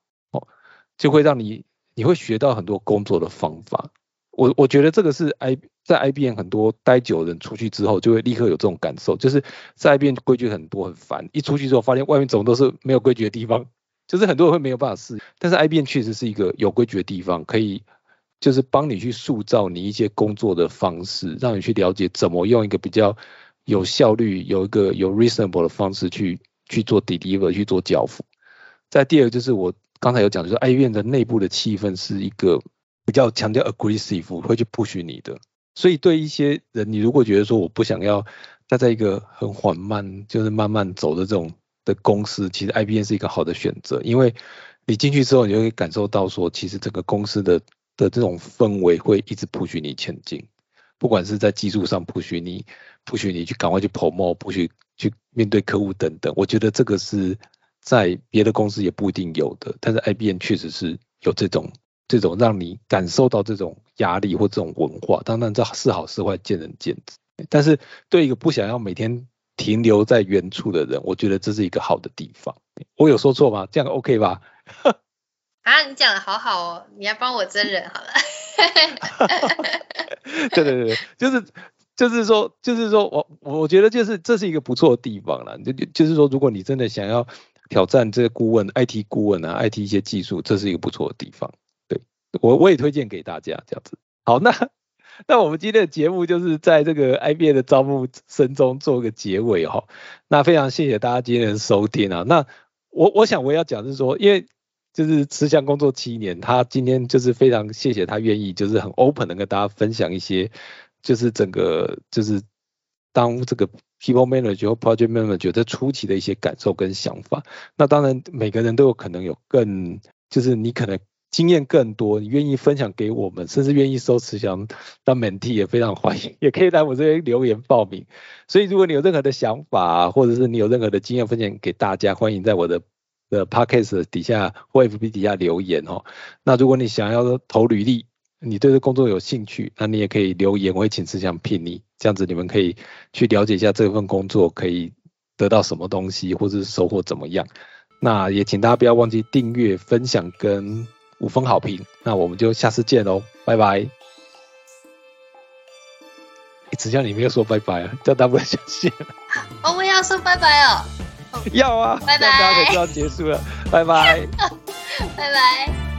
[0.98, 1.66] 就会让你
[1.96, 3.92] 你会学到很多工作的方法。
[4.32, 9.44] 我我觉得这个是 I 在 IBM 很多待久的人出去之后就会立刻有这种感受，就是
[9.76, 13.66] 在 IBM 规矩很多很烦，一出去之后发现外面怎么都是没有规矩的地方，
[14.08, 15.22] 就是很多人会没有办法适应。
[15.40, 17.84] 但是 IBM 确实是一个有规矩的地方，可以
[18.40, 23.16] 就是帮你去塑造你一些工作的方式，让你去了解怎么用一个比较。
[23.66, 26.38] 有效率，有一个有 reasonable 的方式去
[26.68, 28.26] 去做 deliver 去做交付。
[28.90, 29.74] 再第二个就是我
[30.04, 32.60] 刚才有讲，就是 I 院的内部的气氛是一个
[33.06, 35.40] 比较强调 aggressive，会去 push 你的。
[35.76, 38.26] 所以对一些人，你如果觉得说我不想要
[38.68, 41.54] 待在一个很缓慢，就是慢慢走的这种
[41.86, 44.36] 的公司，其实 IBM 是一个好的选择，因为
[44.86, 47.62] 你进去之后，你就会感受到说，其实整个公司的
[47.96, 50.46] 的这种氛围会一直 push 你前进。
[51.00, 52.66] 不管是在技术上不许你，
[53.06, 57.38] 不许你去赶快去 promo，不许去面对客户等等，我觉得这个是
[57.84, 61.72] 在别的公司也不一定有的，但是 IBM 确实是有这种
[62.08, 65.22] 这种让你感受到这种压力或这种文化。
[65.26, 67.80] 当然这是好是坏见仁见智，但是
[68.10, 69.28] 对一个不想要每天
[69.58, 72.56] 停留在原处的人，我觉得这是一个好的地方。
[72.96, 73.68] 我有说错吗？
[73.72, 74.42] 这样 OK 吧？
[75.64, 78.08] 啊，你讲的好好哦，你要帮我真人好了。
[80.52, 81.46] 对对对，就是
[81.96, 85.58] 就是说就是说我我觉得就是这是一个不错的地方了。
[85.60, 87.28] 就就是说，如果你真的想要
[87.70, 91.52] 挑战这些顾问、IT 顾问啊、IT 一些技术，这是一个不错的地方。
[91.88, 92.02] 对
[92.42, 93.98] 我我也推荐给大家这样子。
[94.24, 94.52] 好，那
[95.28, 99.84] 那我们今天的节目就是在这个 IBA 的招募声中做个结尾哈。
[100.28, 102.24] 那非常谢谢大家今天的收听啊。
[102.26, 102.48] 那
[102.90, 104.48] 我我想我要讲是说，因为
[104.92, 110.52] 就是慈祥工作七年，他今天就是非常谢谢他愿意，就是很 open 的跟大家分享一些，
[111.02, 112.42] 就是整个就是
[113.12, 113.70] 当这个
[114.04, 117.44] people manager 或 project manager 在初期的一些感受跟想法。
[117.78, 120.00] 那当然每个人都有可能有更，
[120.30, 121.00] 就是你可能
[121.32, 124.68] 经验更多，你愿意分享给我们，甚至愿意收慈祥
[125.04, 128.06] 当 mentee 也非常欢迎，也可以来我这边留言报名。
[128.48, 132.82] 所以如果你有任何的想法，或者是你有任何的经验分享给大家，欢迎在我的。
[133.30, 136.04] 的 podcast 底下或 FB 底下留言哦。
[136.44, 138.06] 那如果你想要投履历，
[138.46, 141.82] 你对这工作有兴趣，那你也可以留言，我会请慈祥聘你。
[141.98, 142.76] 这样子你们可以
[143.14, 144.92] 去了解一下这份工作可以
[145.38, 147.48] 得到什么东西，或者是收获怎么样。
[148.02, 150.86] 那也请大家不要忘记订阅、分享跟
[151.20, 151.86] 五分好评。
[152.04, 153.88] 那我们就下次见喽，拜拜。
[156.78, 157.94] 只要，你没有说拜拜啊？
[158.04, 158.92] 叫大家不要相信。
[159.64, 160.84] 哦， 我要说拜拜哦。
[161.54, 163.40] 要啊，拜拜这样大家可以知道结束了，
[163.72, 164.28] 拜拜。
[165.16, 165.93] 拜拜。